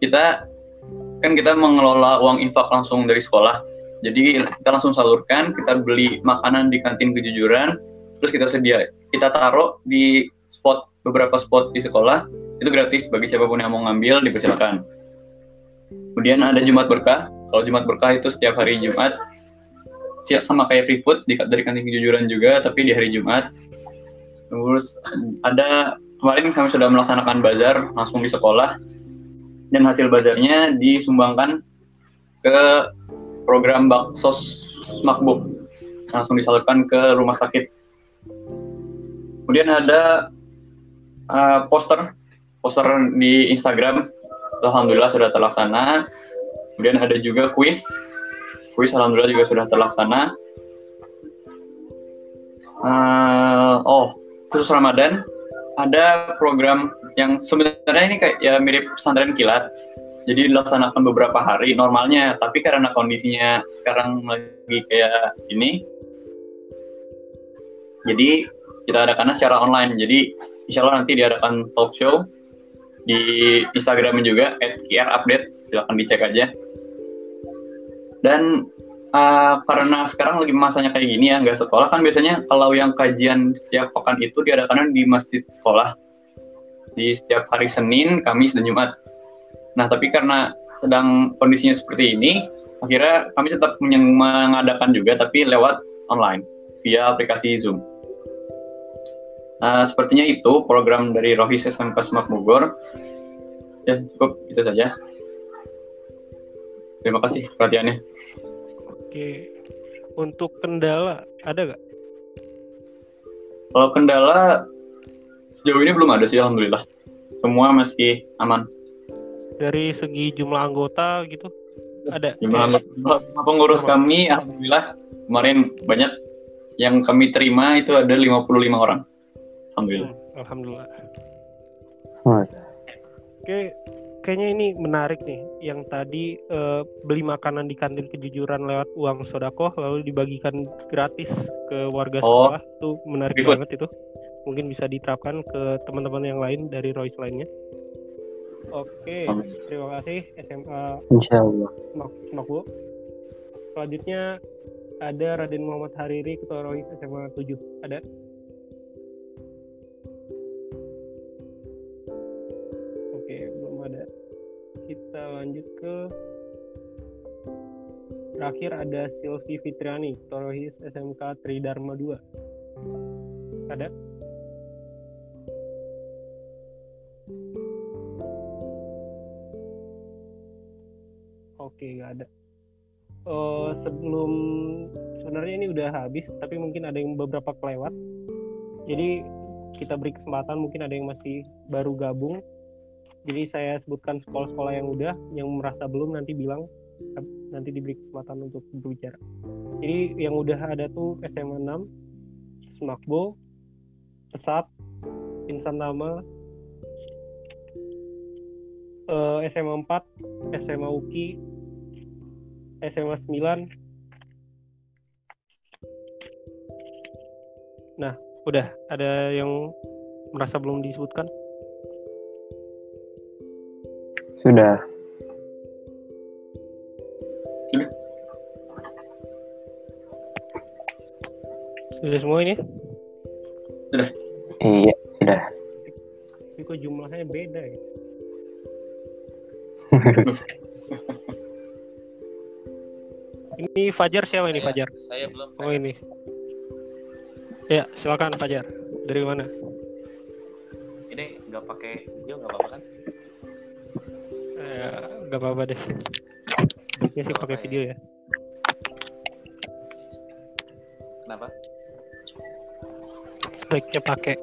[0.05, 0.49] kita
[1.19, 3.65] kan kita mengelola uang infak langsung dari sekolah.
[4.07, 7.75] Jadi kita langsung salurkan, kita beli makanan di kantin kejujuran,
[8.23, 10.31] terus kita sedia, kita taruh di
[11.07, 12.27] beberapa spot di sekolah
[12.59, 14.83] itu gratis bagi siapa pun yang mau ngambil dipersilakan.
[16.15, 17.31] Kemudian ada Jumat berkah.
[17.49, 19.17] Kalau Jumat berkah itu setiap hari Jumat,
[20.29, 23.55] siap sama kayak free food di, dari kantin kejujuran juga, tapi di hari Jumat.
[24.51, 24.99] Terus
[25.47, 28.77] ada kemarin kami sudah melaksanakan bazar langsung di sekolah
[29.71, 31.63] dan hasil bazarnya disumbangkan
[32.43, 32.59] ke
[33.49, 34.69] program Baksos
[35.05, 35.45] Makbuk
[36.13, 37.69] langsung disalurkan ke rumah sakit.
[39.45, 40.33] Kemudian ada
[41.33, 42.13] uh, poster
[42.61, 42.85] poster
[43.17, 44.11] di Instagram,
[44.67, 46.09] alhamdulillah sudah terlaksana.
[46.75, 47.83] Kemudian ada juga kuis,
[48.79, 50.35] kuis alhamdulillah juga sudah terlaksana.
[52.79, 54.15] Uh, oh
[54.55, 55.27] khusus Ramadan
[55.83, 59.71] ada program yang sebenarnya ini kayak ya mirip pesantren kilat.
[60.29, 65.81] Jadi dilaksanakan beberapa hari normalnya, tapi karena kondisinya sekarang lagi kayak ini,
[68.05, 68.45] jadi
[68.85, 69.97] kita adakan secara online.
[69.97, 70.37] Jadi
[70.69, 72.29] insya Allah nanti diadakan talk show
[73.09, 73.19] di
[73.73, 76.53] Instagram juga @krupdate, silakan dicek aja.
[78.21, 78.69] Dan
[79.17, 83.57] uh, karena sekarang lagi masanya kayak gini ya, nggak sekolah kan biasanya kalau yang kajian
[83.57, 85.97] setiap pekan itu diadakan di masjid sekolah
[86.99, 88.99] di setiap hari Senin, Kamis, dan Jumat.
[89.79, 90.51] Nah, tapi karena
[90.83, 92.43] sedang kondisinya seperti ini,
[92.83, 95.79] akhirnya kami tetap mengadakan juga, tapi lewat
[96.11, 96.43] online
[96.83, 97.79] via aplikasi Zoom.
[99.59, 102.79] Nah, sepertinya itu program dari Rohis SMK Semak Bogor.
[103.91, 104.95] Ya, cukup itu saja.
[107.03, 107.99] Terima kasih perhatiannya.
[108.87, 109.51] Oke.
[110.19, 111.83] Untuk kendala ada nggak?
[113.69, 114.67] Kalau kendala,
[115.61, 116.83] sejauh ini belum ada sih alhamdulillah.
[117.39, 118.67] Semua masih aman.
[119.59, 121.51] Dari segi jumlah anggota gitu
[122.11, 122.35] ada.
[122.39, 124.95] Jumlah, jumlah pengurus kami alhamdulillah
[125.29, 126.11] kemarin banyak
[126.79, 129.03] yang kami terima itu ada 55 orang.
[129.79, 130.13] Alhamdulillah.
[130.13, 130.87] Hmm, Alhamdulillah.
[133.39, 133.59] Oke,
[134.21, 135.41] kayaknya ini menarik nih.
[135.63, 141.31] Yang tadi eh, beli makanan di kantin kejujuran lewat uang sodakoh lalu dibagikan gratis
[141.69, 142.53] ke warga Oh.
[142.53, 142.61] sekolah.
[142.77, 143.87] Itu menarik banget itu.
[144.45, 147.49] Mungkin bisa diterapkan ke teman-teman yang lain dari Royce lainnya.
[148.69, 149.49] Oke, Amin.
[149.65, 151.73] terima kasih SMA insya Allah.
[151.89, 152.59] Semak Semakbo.
[153.73, 154.37] Selanjutnya
[154.99, 157.55] ada Raden Muhammad Hariri, Ketua Rohis SMA 7.
[157.87, 158.03] Ada?
[165.19, 165.95] Kita lanjut ke
[168.39, 173.67] terakhir ada Silvi Fitriani, Ketua Rohis SMK Tridharma 2.
[173.67, 173.91] Ada?
[181.67, 182.27] Oke, nggak ada.
[183.27, 184.33] Eh, sebelum
[185.19, 187.91] sebenarnya ini udah habis, tapi mungkin ada yang beberapa kelewat.
[188.87, 189.27] Jadi
[189.83, 192.39] kita beri kesempatan, mungkin ada yang masih baru gabung.
[193.29, 196.65] Jadi saya sebutkan sekolah-sekolah yang udah, yang merasa belum nanti bilang
[197.53, 199.21] nanti diberi kesempatan untuk berbicara.
[199.85, 201.85] Jadi yang udah ada tuh SMA 6,
[202.81, 203.37] Smakbo,
[204.33, 204.65] Pesat,
[205.53, 206.25] Insan Nama,
[209.13, 210.05] eh, SMA 4,
[210.65, 211.29] SMA UKI,
[212.89, 213.69] SMA 9.
[217.99, 218.15] Nah,
[218.49, 219.69] udah ada yang
[220.33, 221.29] merasa belum disebutkan?
[224.49, 224.81] Sudah.
[232.01, 232.57] Sudah semua ini?
[234.65, 235.53] Iya, sudah.
[236.33, 237.77] Tapi kok jumlahnya beda ya?
[243.69, 244.89] ini Fajar siapa ini Fajar?
[245.13, 245.61] Saya belum.
[245.61, 245.93] Oh ini.
[247.69, 248.65] Ya, silakan Fajar.
[249.05, 249.45] Dari mana?
[251.13, 252.83] Ini nggak pakai video nggak apa-apa kan?
[255.29, 255.81] Eh, gak apa-apa deh.
[257.05, 257.97] Baiknya sih pakai video ya.
[261.29, 261.53] Kenapa?
[263.69, 264.41] Baiknya pakai.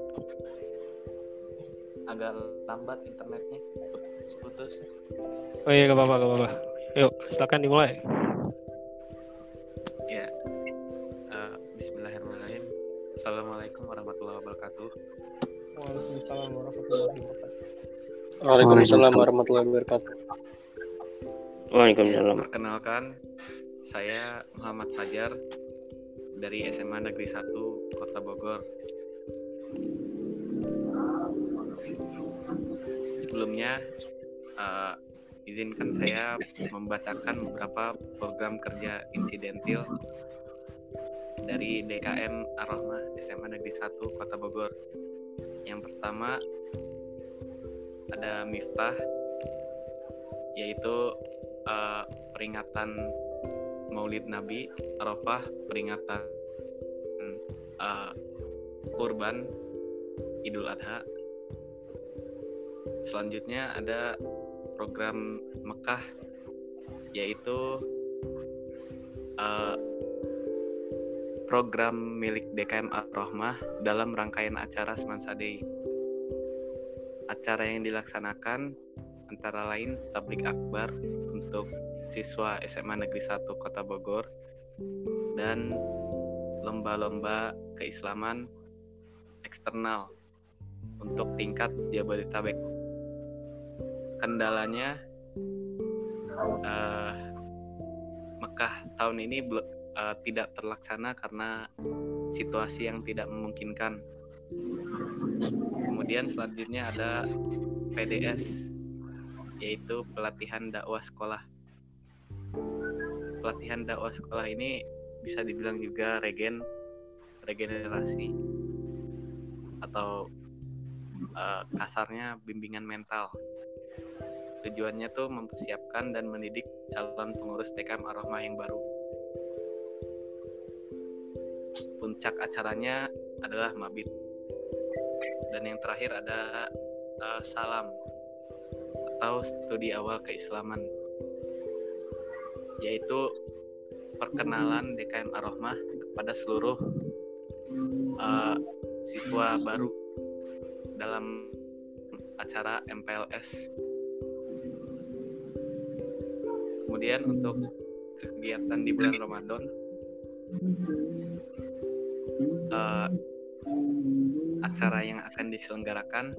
[2.06, 2.38] Agak
[2.70, 3.58] lambat internetnya.
[4.46, 4.78] Putus-putus.
[5.66, 6.50] Oh iya, gak apa-apa, gak apa-apa.
[7.02, 7.98] Yuk, silakan dimulai.
[10.06, 10.30] Ya.
[11.34, 12.62] Eh, Bismillahirrahmanirrahim.
[13.18, 14.90] Assalamualaikum warahmatullahi wabarakatuh.
[15.82, 17.62] Waalaikumsalam warahmatullahi wabarakatuh.
[18.46, 20.14] Waalaikumsalam warahmatullahi wabarakatuh.
[21.74, 22.46] Waalaikumsalam.
[22.46, 23.18] Perkenalkan,
[23.82, 25.32] saya Muhammad Fajar
[26.38, 28.62] dari SMA Negeri 1 Kota Bogor.
[33.26, 33.82] Sebelumnya,
[34.58, 34.94] eh,
[35.50, 36.38] izinkan saya
[36.70, 39.82] membacakan beberapa program kerja insidentil
[41.46, 44.70] dari DKM Ar-Rahmah SMA Negeri 1 Kota Bogor.
[45.66, 46.38] Yang pertama
[48.14, 48.94] ada Miftah
[50.56, 50.96] yaitu
[51.66, 52.04] eh,
[52.34, 52.90] peringatan
[53.92, 54.70] Maulid Nabi
[55.02, 56.22] Arafah peringatan
[57.82, 58.12] eh,
[58.96, 59.46] kurban
[60.46, 61.02] Idul Adha.
[63.06, 64.14] Selanjutnya ada
[64.78, 66.04] program Mekah
[67.16, 67.82] yaitu
[69.40, 69.76] eh,
[71.46, 75.62] program milik DKM Ar-Rahmah dalam rangkaian acara Semansa Day.
[77.30, 78.74] Acara yang dilaksanakan
[79.34, 80.94] antara lain tablik akbar
[81.56, 81.72] untuk
[82.12, 84.28] siswa SMA Negeri 1 Kota Bogor
[85.40, 85.72] dan
[86.68, 88.44] lomba-lomba keislaman
[89.48, 90.12] eksternal
[91.00, 92.60] untuk tingkat Jabodetabek.
[94.20, 95.00] Kendalanya
[96.60, 97.16] eh,
[98.44, 99.48] Mekah tahun ini
[99.96, 101.72] eh, tidak terlaksana karena
[102.36, 104.04] situasi yang tidak memungkinkan.
[105.88, 107.24] Kemudian selanjutnya ada
[107.96, 108.75] PDS
[109.60, 111.42] yaitu pelatihan dakwah sekolah.
[113.40, 114.84] Pelatihan dakwah sekolah ini
[115.24, 116.62] bisa dibilang juga regen
[117.46, 118.34] regenerasi
[119.86, 120.28] atau
[121.38, 123.30] eh, kasarnya bimbingan mental.
[124.66, 128.82] Tujuannya tuh mempersiapkan dan mendidik calon pengurus TKM Ar-Rahmah yang baru.
[132.02, 133.06] Puncak acaranya
[133.46, 134.10] adalah mabit.
[135.54, 136.66] Dan yang terakhir ada
[137.22, 137.94] eh, salam
[139.26, 140.78] atau studi awal keislaman
[142.78, 143.26] yaitu
[144.22, 146.78] perkenalan DKM Ar-Rahmah kepada seluruh
[148.22, 148.54] uh,
[149.10, 149.90] siswa baru
[151.02, 151.50] dalam
[152.38, 153.50] acara MPLS.
[156.86, 157.66] Kemudian untuk
[158.22, 159.64] kegiatan di bulan Ramadan
[162.70, 163.10] eh,
[164.62, 166.38] acara yang akan diselenggarakan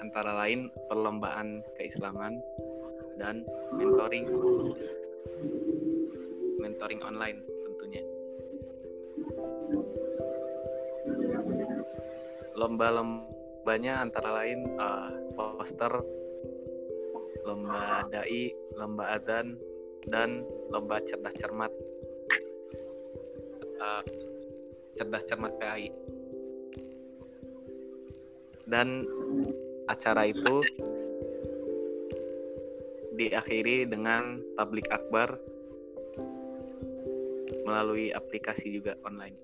[0.00, 2.40] antara lain perlombaan keislaman
[3.20, 3.44] dan
[3.76, 4.26] mentoring.
[6.60, 8.02] Mentoring online tentunya.
[12.56, 15.92] Lomba-lombanya antara lain eh, poster
[17.40, 19.56] lomba dai lomba adan
[20.08, 21.72] dan lomba cerdas cermat.
[23.80, 24.02] Eh,
[25.00, 25.88] cerdas cermat PAI
[28.70, 29.02] dan
[29.90, 30.62] acara itu
[33.18, 35.36] diakhiri dengan tablik akbar
[37.66, 39.36] melalui aplikasi juga online.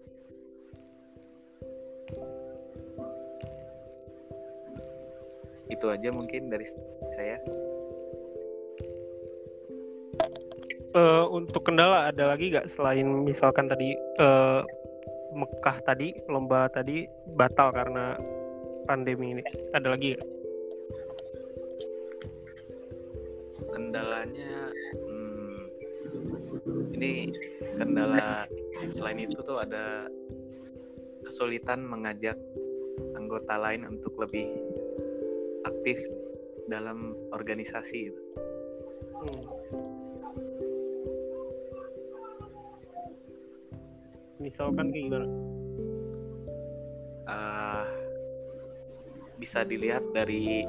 [5.66, 6.64] Itu aja mungkin dari
[7.18, 7.36] saya.
[10.96, 14.62] Eh, untuk kendala ada lagi nggak selain misalkan tadi eh,
[15.36, 17.04] Mekah tadi lomba tadi
[17.36, 18.16] batal karena
[18.88, 19.42] pandemi ini
[19.76, 20.35] ada lagi nggak?
[23.96, 24.68] Kendalanya
[25.08, 25.56] hmm,
[27.00, 27.32] ini
[27.80, 28.44] kendala
[28.92, 30.04] selain itu tuh ada
[31.24, 32.36] kesulitan mengajak
[33.16, 34.52] anggota lain untuk lebih
[35.64, 35.96] aktif
[36.68, 38.20] dalam organisasi gitu.
[39.16, 39.40] Hmm.
[44.44, 45.28] Misalkan kayak gimana?
[47.32, 47.88] Ah,
[49.40, 50.68] bisa dilihat dari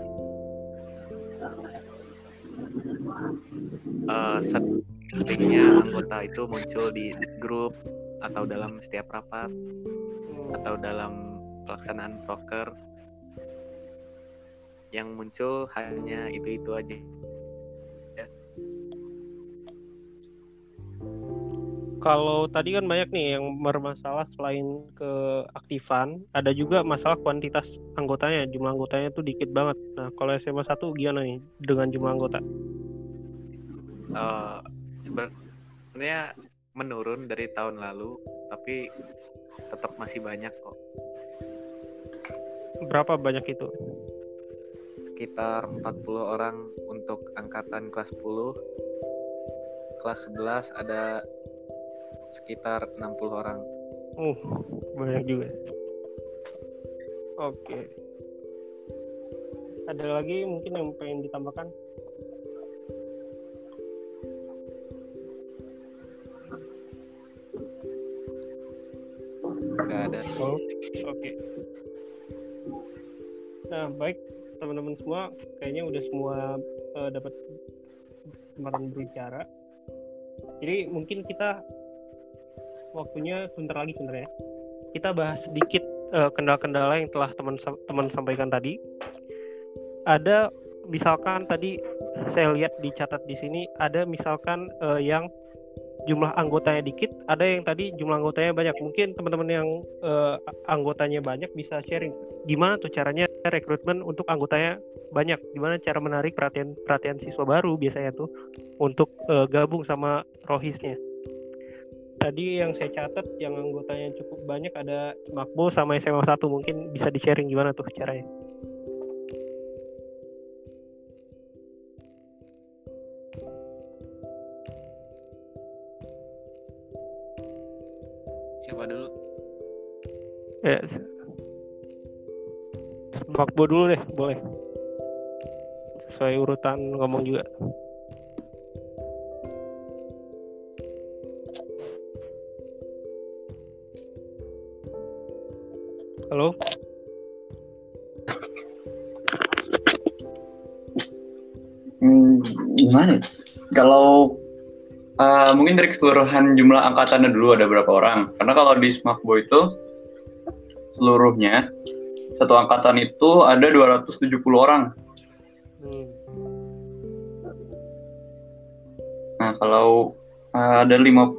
[4.05, 4.83] eh, set-
[5.17, 7.73] seringnya anggota itu muncul di grup
[8.21, 9.49] atau dalam setiap rapat
[10.61, 12.73] atau dalam pelaksanaan proker
[14.93, 16.97] yang muncul hanya itu-itu aja
[21.97, 27.67] Kalau tadi kan banyak nih yang bermasalah selain keaktifan, ada juga masalah kuantitas
[27.99, 29.75] anggotanya, jumlah anggotanya tuh dikit banget.
[29.99, 32.39] Nah, kalau SMA 1 gimana nih dengan jumlah anggota?
[34.07, 34.59] Eh,
[35.03, 36.31] sebenarnya
[36.77, 38.15] menurun dari tahun lalu
[38.53, 38.87] tapi
[39.67, 40.77] tetap masih banyak kok
[42.87, 43.67] Berapa banyak itu?
[44.97, 45.83] sekitar 40
[46.17, 46.57] orang
[46.89, 48.53] untuk angkatan kelas 10
[50.01, 51.21] kelas 11 ada
[52.33, 53.59] sekitar 60 orang
[54.17, 54.33] Uh,
[54.97, 55.45] banyak juga.
[57.37, 57.85] Oke.
[59.85, 61.69] Ada lagi mungkin yang pengen ditambahkan?
[73.95, 74.19] Baik
[74.59, 75.31] teman-teman semua,
[75.61, 76.35] kayaknya udah semua
[76.97, 77.33] eh, dapat
[78.51, 79.41] kesempatan berbicara.
[80.59, 81.61] Jadi mungkin kita
[82.91, 84.27] waktunya sebentar lagi sebenarnya.
[84.91, 87.55] Kita bahas sedikit eh, kendala-kendala yang telah teman
[87.87, 88.75] teman sampaikan tadi.
[90.07, 90.51] Ada
[90.87, 91.77] misalkan tadi
[92.31, 95.29] saya lihat dicatat di sini ada misalkan eh, yang
[96.07, 98.75] jumlah anggotanya dikit, ada yang tadi jumlah anggotanya banyak.
[98.79, 99.67] Mungkin teman-teman yang
[100.01, 100.35] eh,
[100.71, 102.15] anggotanya banyak bisa sharing
[102.47, 104.79] gimana tuh caranya rekrutmen untuk anggotanya
[105.11, 105.37] banyak.
[105.51, 108.31] Gimana cara menarik perhatian perhatian siswa baru biasanya tuh
[108.79, 110.95] untuk eh, gabung sama rohisnya.
[112.17, 117.13] Tadi yang saya catat yang anggotanya cukup banyak ada Makbo sama SMA 1 mungkin bisa
[117.13, 118.25] di sharing gimana tuh caranya.
[130.67, 130.83] Ya.
[130.83, 130.99] s-
[133.31, 134.35] Makbo dulu deh, boleh.
[136.11, 137.47] Sesuai urutan ngomong juga.
[146.27, 146.51] Halo?
[152.03, 152.43] Hmm,
[152.75, 153.15] gimana?
[153.15, 153.19] ya?
[153.71, 154.35] Kalau
[155.15, 158.35] uh, mungkin dari keseluruhan jumlah angkatannya dulu ada berapa orang?
[158.35, 159.86] Karena kalau di Smakbo itu
[160.97, 161.69] seluruhnya
[162.41, 164.91] satu angkatan itu ada 270 orang.
[165.81, 166.17] Hmm.
[169.37, 170.17] Nah, kalau
[170.57, 171.37] uh, ada 55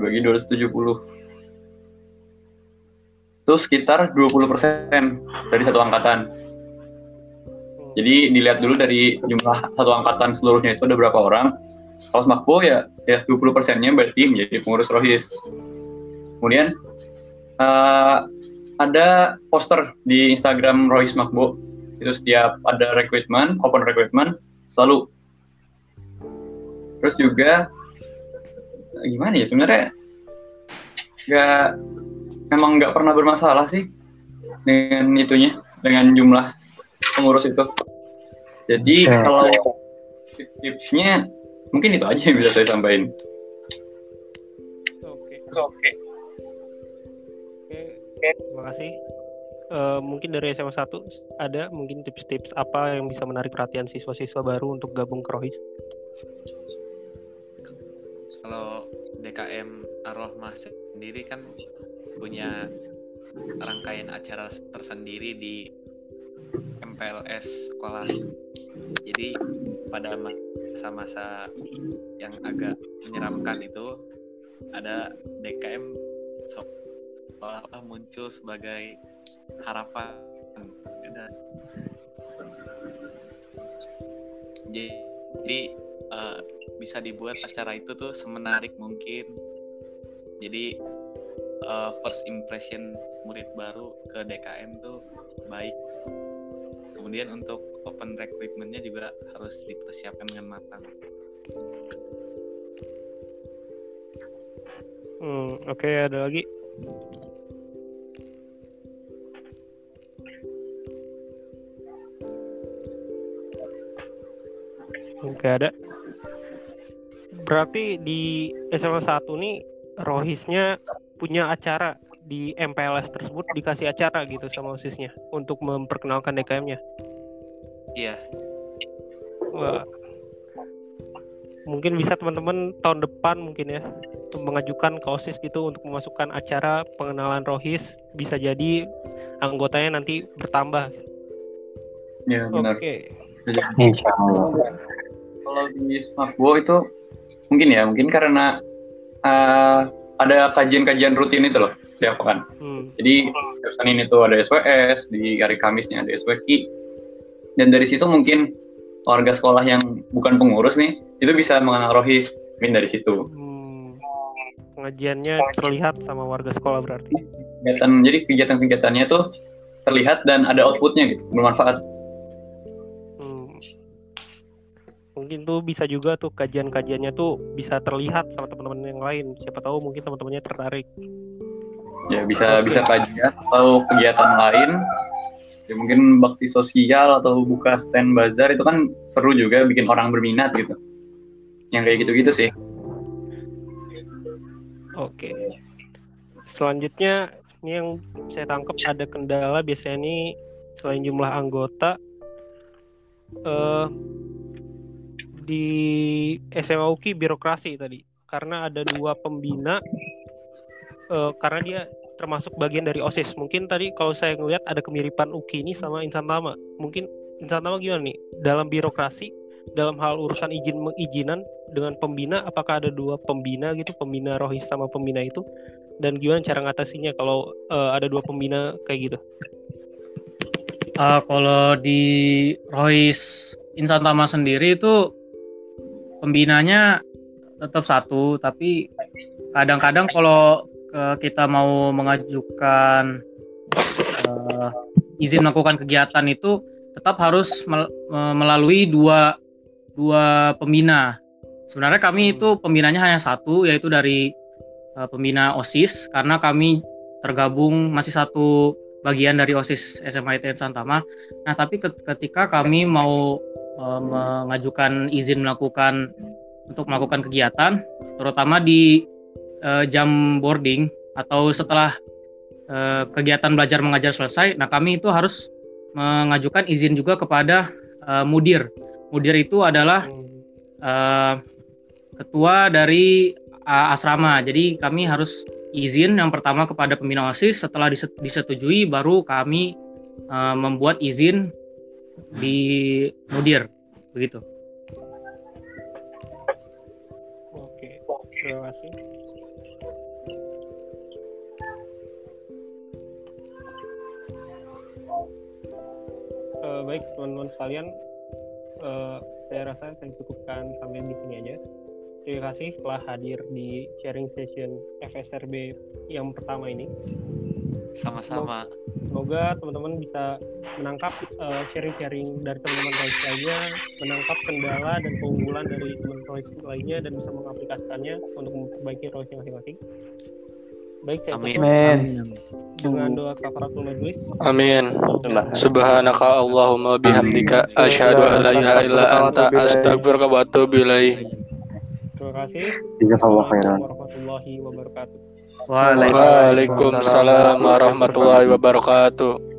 [0.00, 1.14] bagi 270
[3.44, 6.32] itu sekitar 20% dari satu angkatan.
[7.94, 11.52] Jadi dilihat dulu dari jumlah satu angkatan seluruhnya itu ada berapa orang.
[12.10, 15.28] Kalau Smakbo ya ya 20 persennya berarti menjadi pengurus rohis.
[16.40, 16.74] Kemudian
[17.60, 18.18] eh,
[18.82, 21.54] ada poster di Instagram Royce Makbo
[22.02, 24.36] itu setiap ada recruitment open recruitment
[24.74, 25.06] selalu
[26.98, 27.70] terus juga
[29.04, 29.84] gimana ya sebenarnya
[31.28, 31.66] nggak
[32.50, 33.88] memang nggak pernah bermasalah sih
[34.66, 36.52] dengan itunya dengan jumlah
[37.16, 37.64] pengurus itu
[38.64, 39.20] jadi Ya.
[39.22, 39.44] kalau
[40.64, 41.28] tipsnya
[41.70, 43.12] mungkin itu aja yang bisa saya sampaikan
[45.04, 45.36] Oke.
[45.52, 45.90] Oke.
[48.24, 48.40] Oke.
[48.40, 48.92] Terima kasih.
[49.74, 54.80] Eh, mungkin dari SMA 1 ada mungkin tips-tips apa yang bisa menarik perhatian siswa-siswa baru
[54.80, 55.56] untuk gabung ke Rohis?
[58.40, 58.88] Kalau
[59.20, 61.44] DKM Ar-Rahmah sendiri kan
[62.16, 62.72] punya
[63.60, 65.68] rangkaian acara tersendiri di
[66.80, 68.08] MPLS sekolah.
[69.04, 69.36] Jadi
[69.92, 71.52] pada masa-masa
[72.16, 74.00] yang agak menyeramkan itu
[74.72, 75.12] ada
[75.44, 75.92] DKM
[77.32, 78.98] seolah-olah muncul sebagai
[79.64, 80.34] harapan.
[85.44, 85.70] Jadi
[86.10, 86.38] eh,
[86.82, 89.28] bisa dibuat acara itu tuh semenarik mungkin.
[90.40, 90.80] Jadi
[91.62, 92.96] eh, first impression
[93.28, 95.04] murid baru ke DKM tuh
[95.46, 95.76] baik.
[96.98, 100.82] Kemudian untuk open recruitmentnya juga harus dipersiapkan dengan matang.
[105.20, 106.42] Hmm, oke ada lagi.
[115.24, 115.70] Oke ada.
[117.44, 119.56] Berarti di SMA 1 nih
[120.00, 120.80] Rohisnya
[121.20, 126.80] punya acara di MPLS tersebut dikasih acara gitu sama OSISnya untuk memperkenalkan DKM-nya.
[127.94, 128.16] iya
[129.54, 129.86] Wah.
[131.64, 133.80] Mungkin bisa teman-teman tahun depan mungkin ya
[134.36, 137.80] mengajukan ke OSIS gitu untuk memasukkan acara pengenalan Rohis
[138.12, 138.84] bisa jadi
[139.40, 140.90] anggotanya nanti bertambah.
[142.24, 143.12] ya benar Oke.
[144.08, 144.72] Allah.
[145.44, 146.76] kalau di Smartbo itu
[147.52, 148.64] mungkin ya mungkin karena
[149.20, 149.80] eh,
[150.16, 152.88] ada kajian-kajian rutin itu loh setiap pekan Hmm.
[152.96, 156.48] jadi setiap Senin itu ada SWS di hari Kamisnya ada SWQ
[157.60, 158.56] dan dari situ mungkin
[159.04, 159.80] warga sekolah yang
[160.12, 163.96] bukan pengurus nih itu bisa mengenal Rohis mungkin dari situ Hmm.
[164.74, 167.14] Pengajiannya terlihat sama warga sekolah berarti.
[167.64, 169.32] kegiatan jadi kegiatan-kegiatannya tuh
[169.84, 171.80] terlihat dan ada outputnya gitu bermanfaat
[173.16, 173.56] Hmm.
[175.14, 179.26] Mungkin tuh bisa juga tuh kajian-kajiannya tuh bisa terlihat sama teman-teman yang lain.
[179.40, 180.88] Siapa tahu mungkin teman-temannya tertarik.
[182.12, 184.76] ya bisa bisa kajian atau kegiatan lain
[185.64, 190.52] ya mungkin bakti sosial atau buka stand bazar itu kan seru juga bikin orang berminat
[190.56, 190.76] gitu.
[191.72, 192.50] Yang kayak gitu-gitu sih.
[194.94, 195.32] Oke.
[196.52, 197.34] Selanjutnya
[197.64, 197.88] ini yang
[198.30, 200.16] saya tangkap ada kendala biasanya ini
[200.78, 201.96] selain jumlah anggota
[203.42, 203.86] eh
[205.44, 205.66] di
[206.52, 208.00] SMA UKI birokrasi tadi.
[208.28, 209.80] Karena ada dua pembina
[211.10, 211.80] eh, karena dia
[212.24, 213.36] termasuk bagian dari OSIS.
[213.36, 216.56] Mungkin tadi kalau saya ngelihat ada kemiripan UKI ini sama Insan Tama.
[216.80, 217.04] Mungkin
[217.44, 218.16] Insan Tama gimana nih?
[218.40, 219.28] Dalam birokrasi
[219.76, 221.40] dalam hal urusan izin mengizinan
[221.72, 225.40] dengan pembina apakah ada dua pembina gitu pembina rohis sama pembina itu
[226.04, 229.18] dan gimana cara ngatasinya kalau eh, ada dua pembina kayak gitu
[230.94, 232.02] Eh, kalau di
[232.70, 235.10] Royce Insan Tama sendiri itu
[236.22, 237.02] pembinanya
[237.58, 238.86] tetap satu, tapi
[239.50, 243.18] kadang-kadang kalau eh, kita mau mengajukan
[244.30, 244.70] eh,
[245.18, 246.62] izin melakukan kegiatan itu
[246.94, 249.34] tetap harus mel- me- melalui dua
[249.98, 251.18] dua pembina.
[251.66, 254.30] Sebenarnya kami itu pembinanya hanya satu, yaitu dari
[254.94, 256.80] eh, pembina OSIS, karena kami
[257.26, 261.02] tergabung masih satu bagian dari OSIS SMA ITN Santama.
[261.44, 263.42] Nah, tapi ket- ketika kami mau
[263.82, 266.14] eh, mengajukan izin melakukan
[266.64, 267.82] untuk melakukan kegiatan,
[268.16, 269.04] terutama di
[269.64, 271.96] eh, jam boarding atau setelah
[272.68, 275.48] eh, kegiatan belajar mengajar selesai, nah kami itu harus
[275.96, 277.72] mengajukan izin juga kepada
[278.04, 278.68] eh, mudir.
[279.08, 280.04] Mudir itu adalah
[280.84, 281.34] eh,
[282.14, 283.34] ketua dari
[283.66, 284.40] uh, asrama.
[284.44, 285.44] Jadi kami harus
[285.74, 289.74] izin yang pertama kepada pembina OSIS, setelah diset- disetujui baru kami
[290.30, 291.50] uh, membuat izin
[292.38, 293.66] di mudir
[294.14, 294.38] begitu.
[297.50, 297.90] oke
[298.38, 299.13] terima kasih
[306.74, 307.86] Eh, baik teman-teman sekalian
[308.82, 311.54] eh, saya rasa saya cukupkan sampai di sini aja
[312.26, 314.74] terima kasih telah hadir di sharing session
[315.06, 315.76] FSRB
[316.10, 316.90] yang pertama ini
[317.94, 318.66] Sama-sama.
[319.06, 320.42] Semoga teman-teman bisa
[320.82, 323.58] menangkap eh, sharing-sharing dari teman-teman Royce lainnya,
[324.02, 329.78] menangkap kendala dan keunggulan dari teman Royce lainnya dan bisa mengaplikasikannya untuk memperbaiki Royce masing-masing.
[331.04, 331.60] Baik, saya Amin.
[331.60, 332.00] Amin.
[332.80, 334.16] dengan doa kafaratul majelis.
[334.40, 334.96] Amin.
[335.52, 341.20] Subhanaka Allahumma bihamdika asyhadu an la ilaha illa anta astaghfiruka wa atubu ilaik.
[342.16, 342.72] Terima kasih.
[343.04, 343.78] Jazakallah khairan.
[343.84, 345.18] Assalamualaikum warahmatullahi wabarakatuh.
[345.68, 349.53] Waalaikumsalam warahmatullahi wabarakatuh.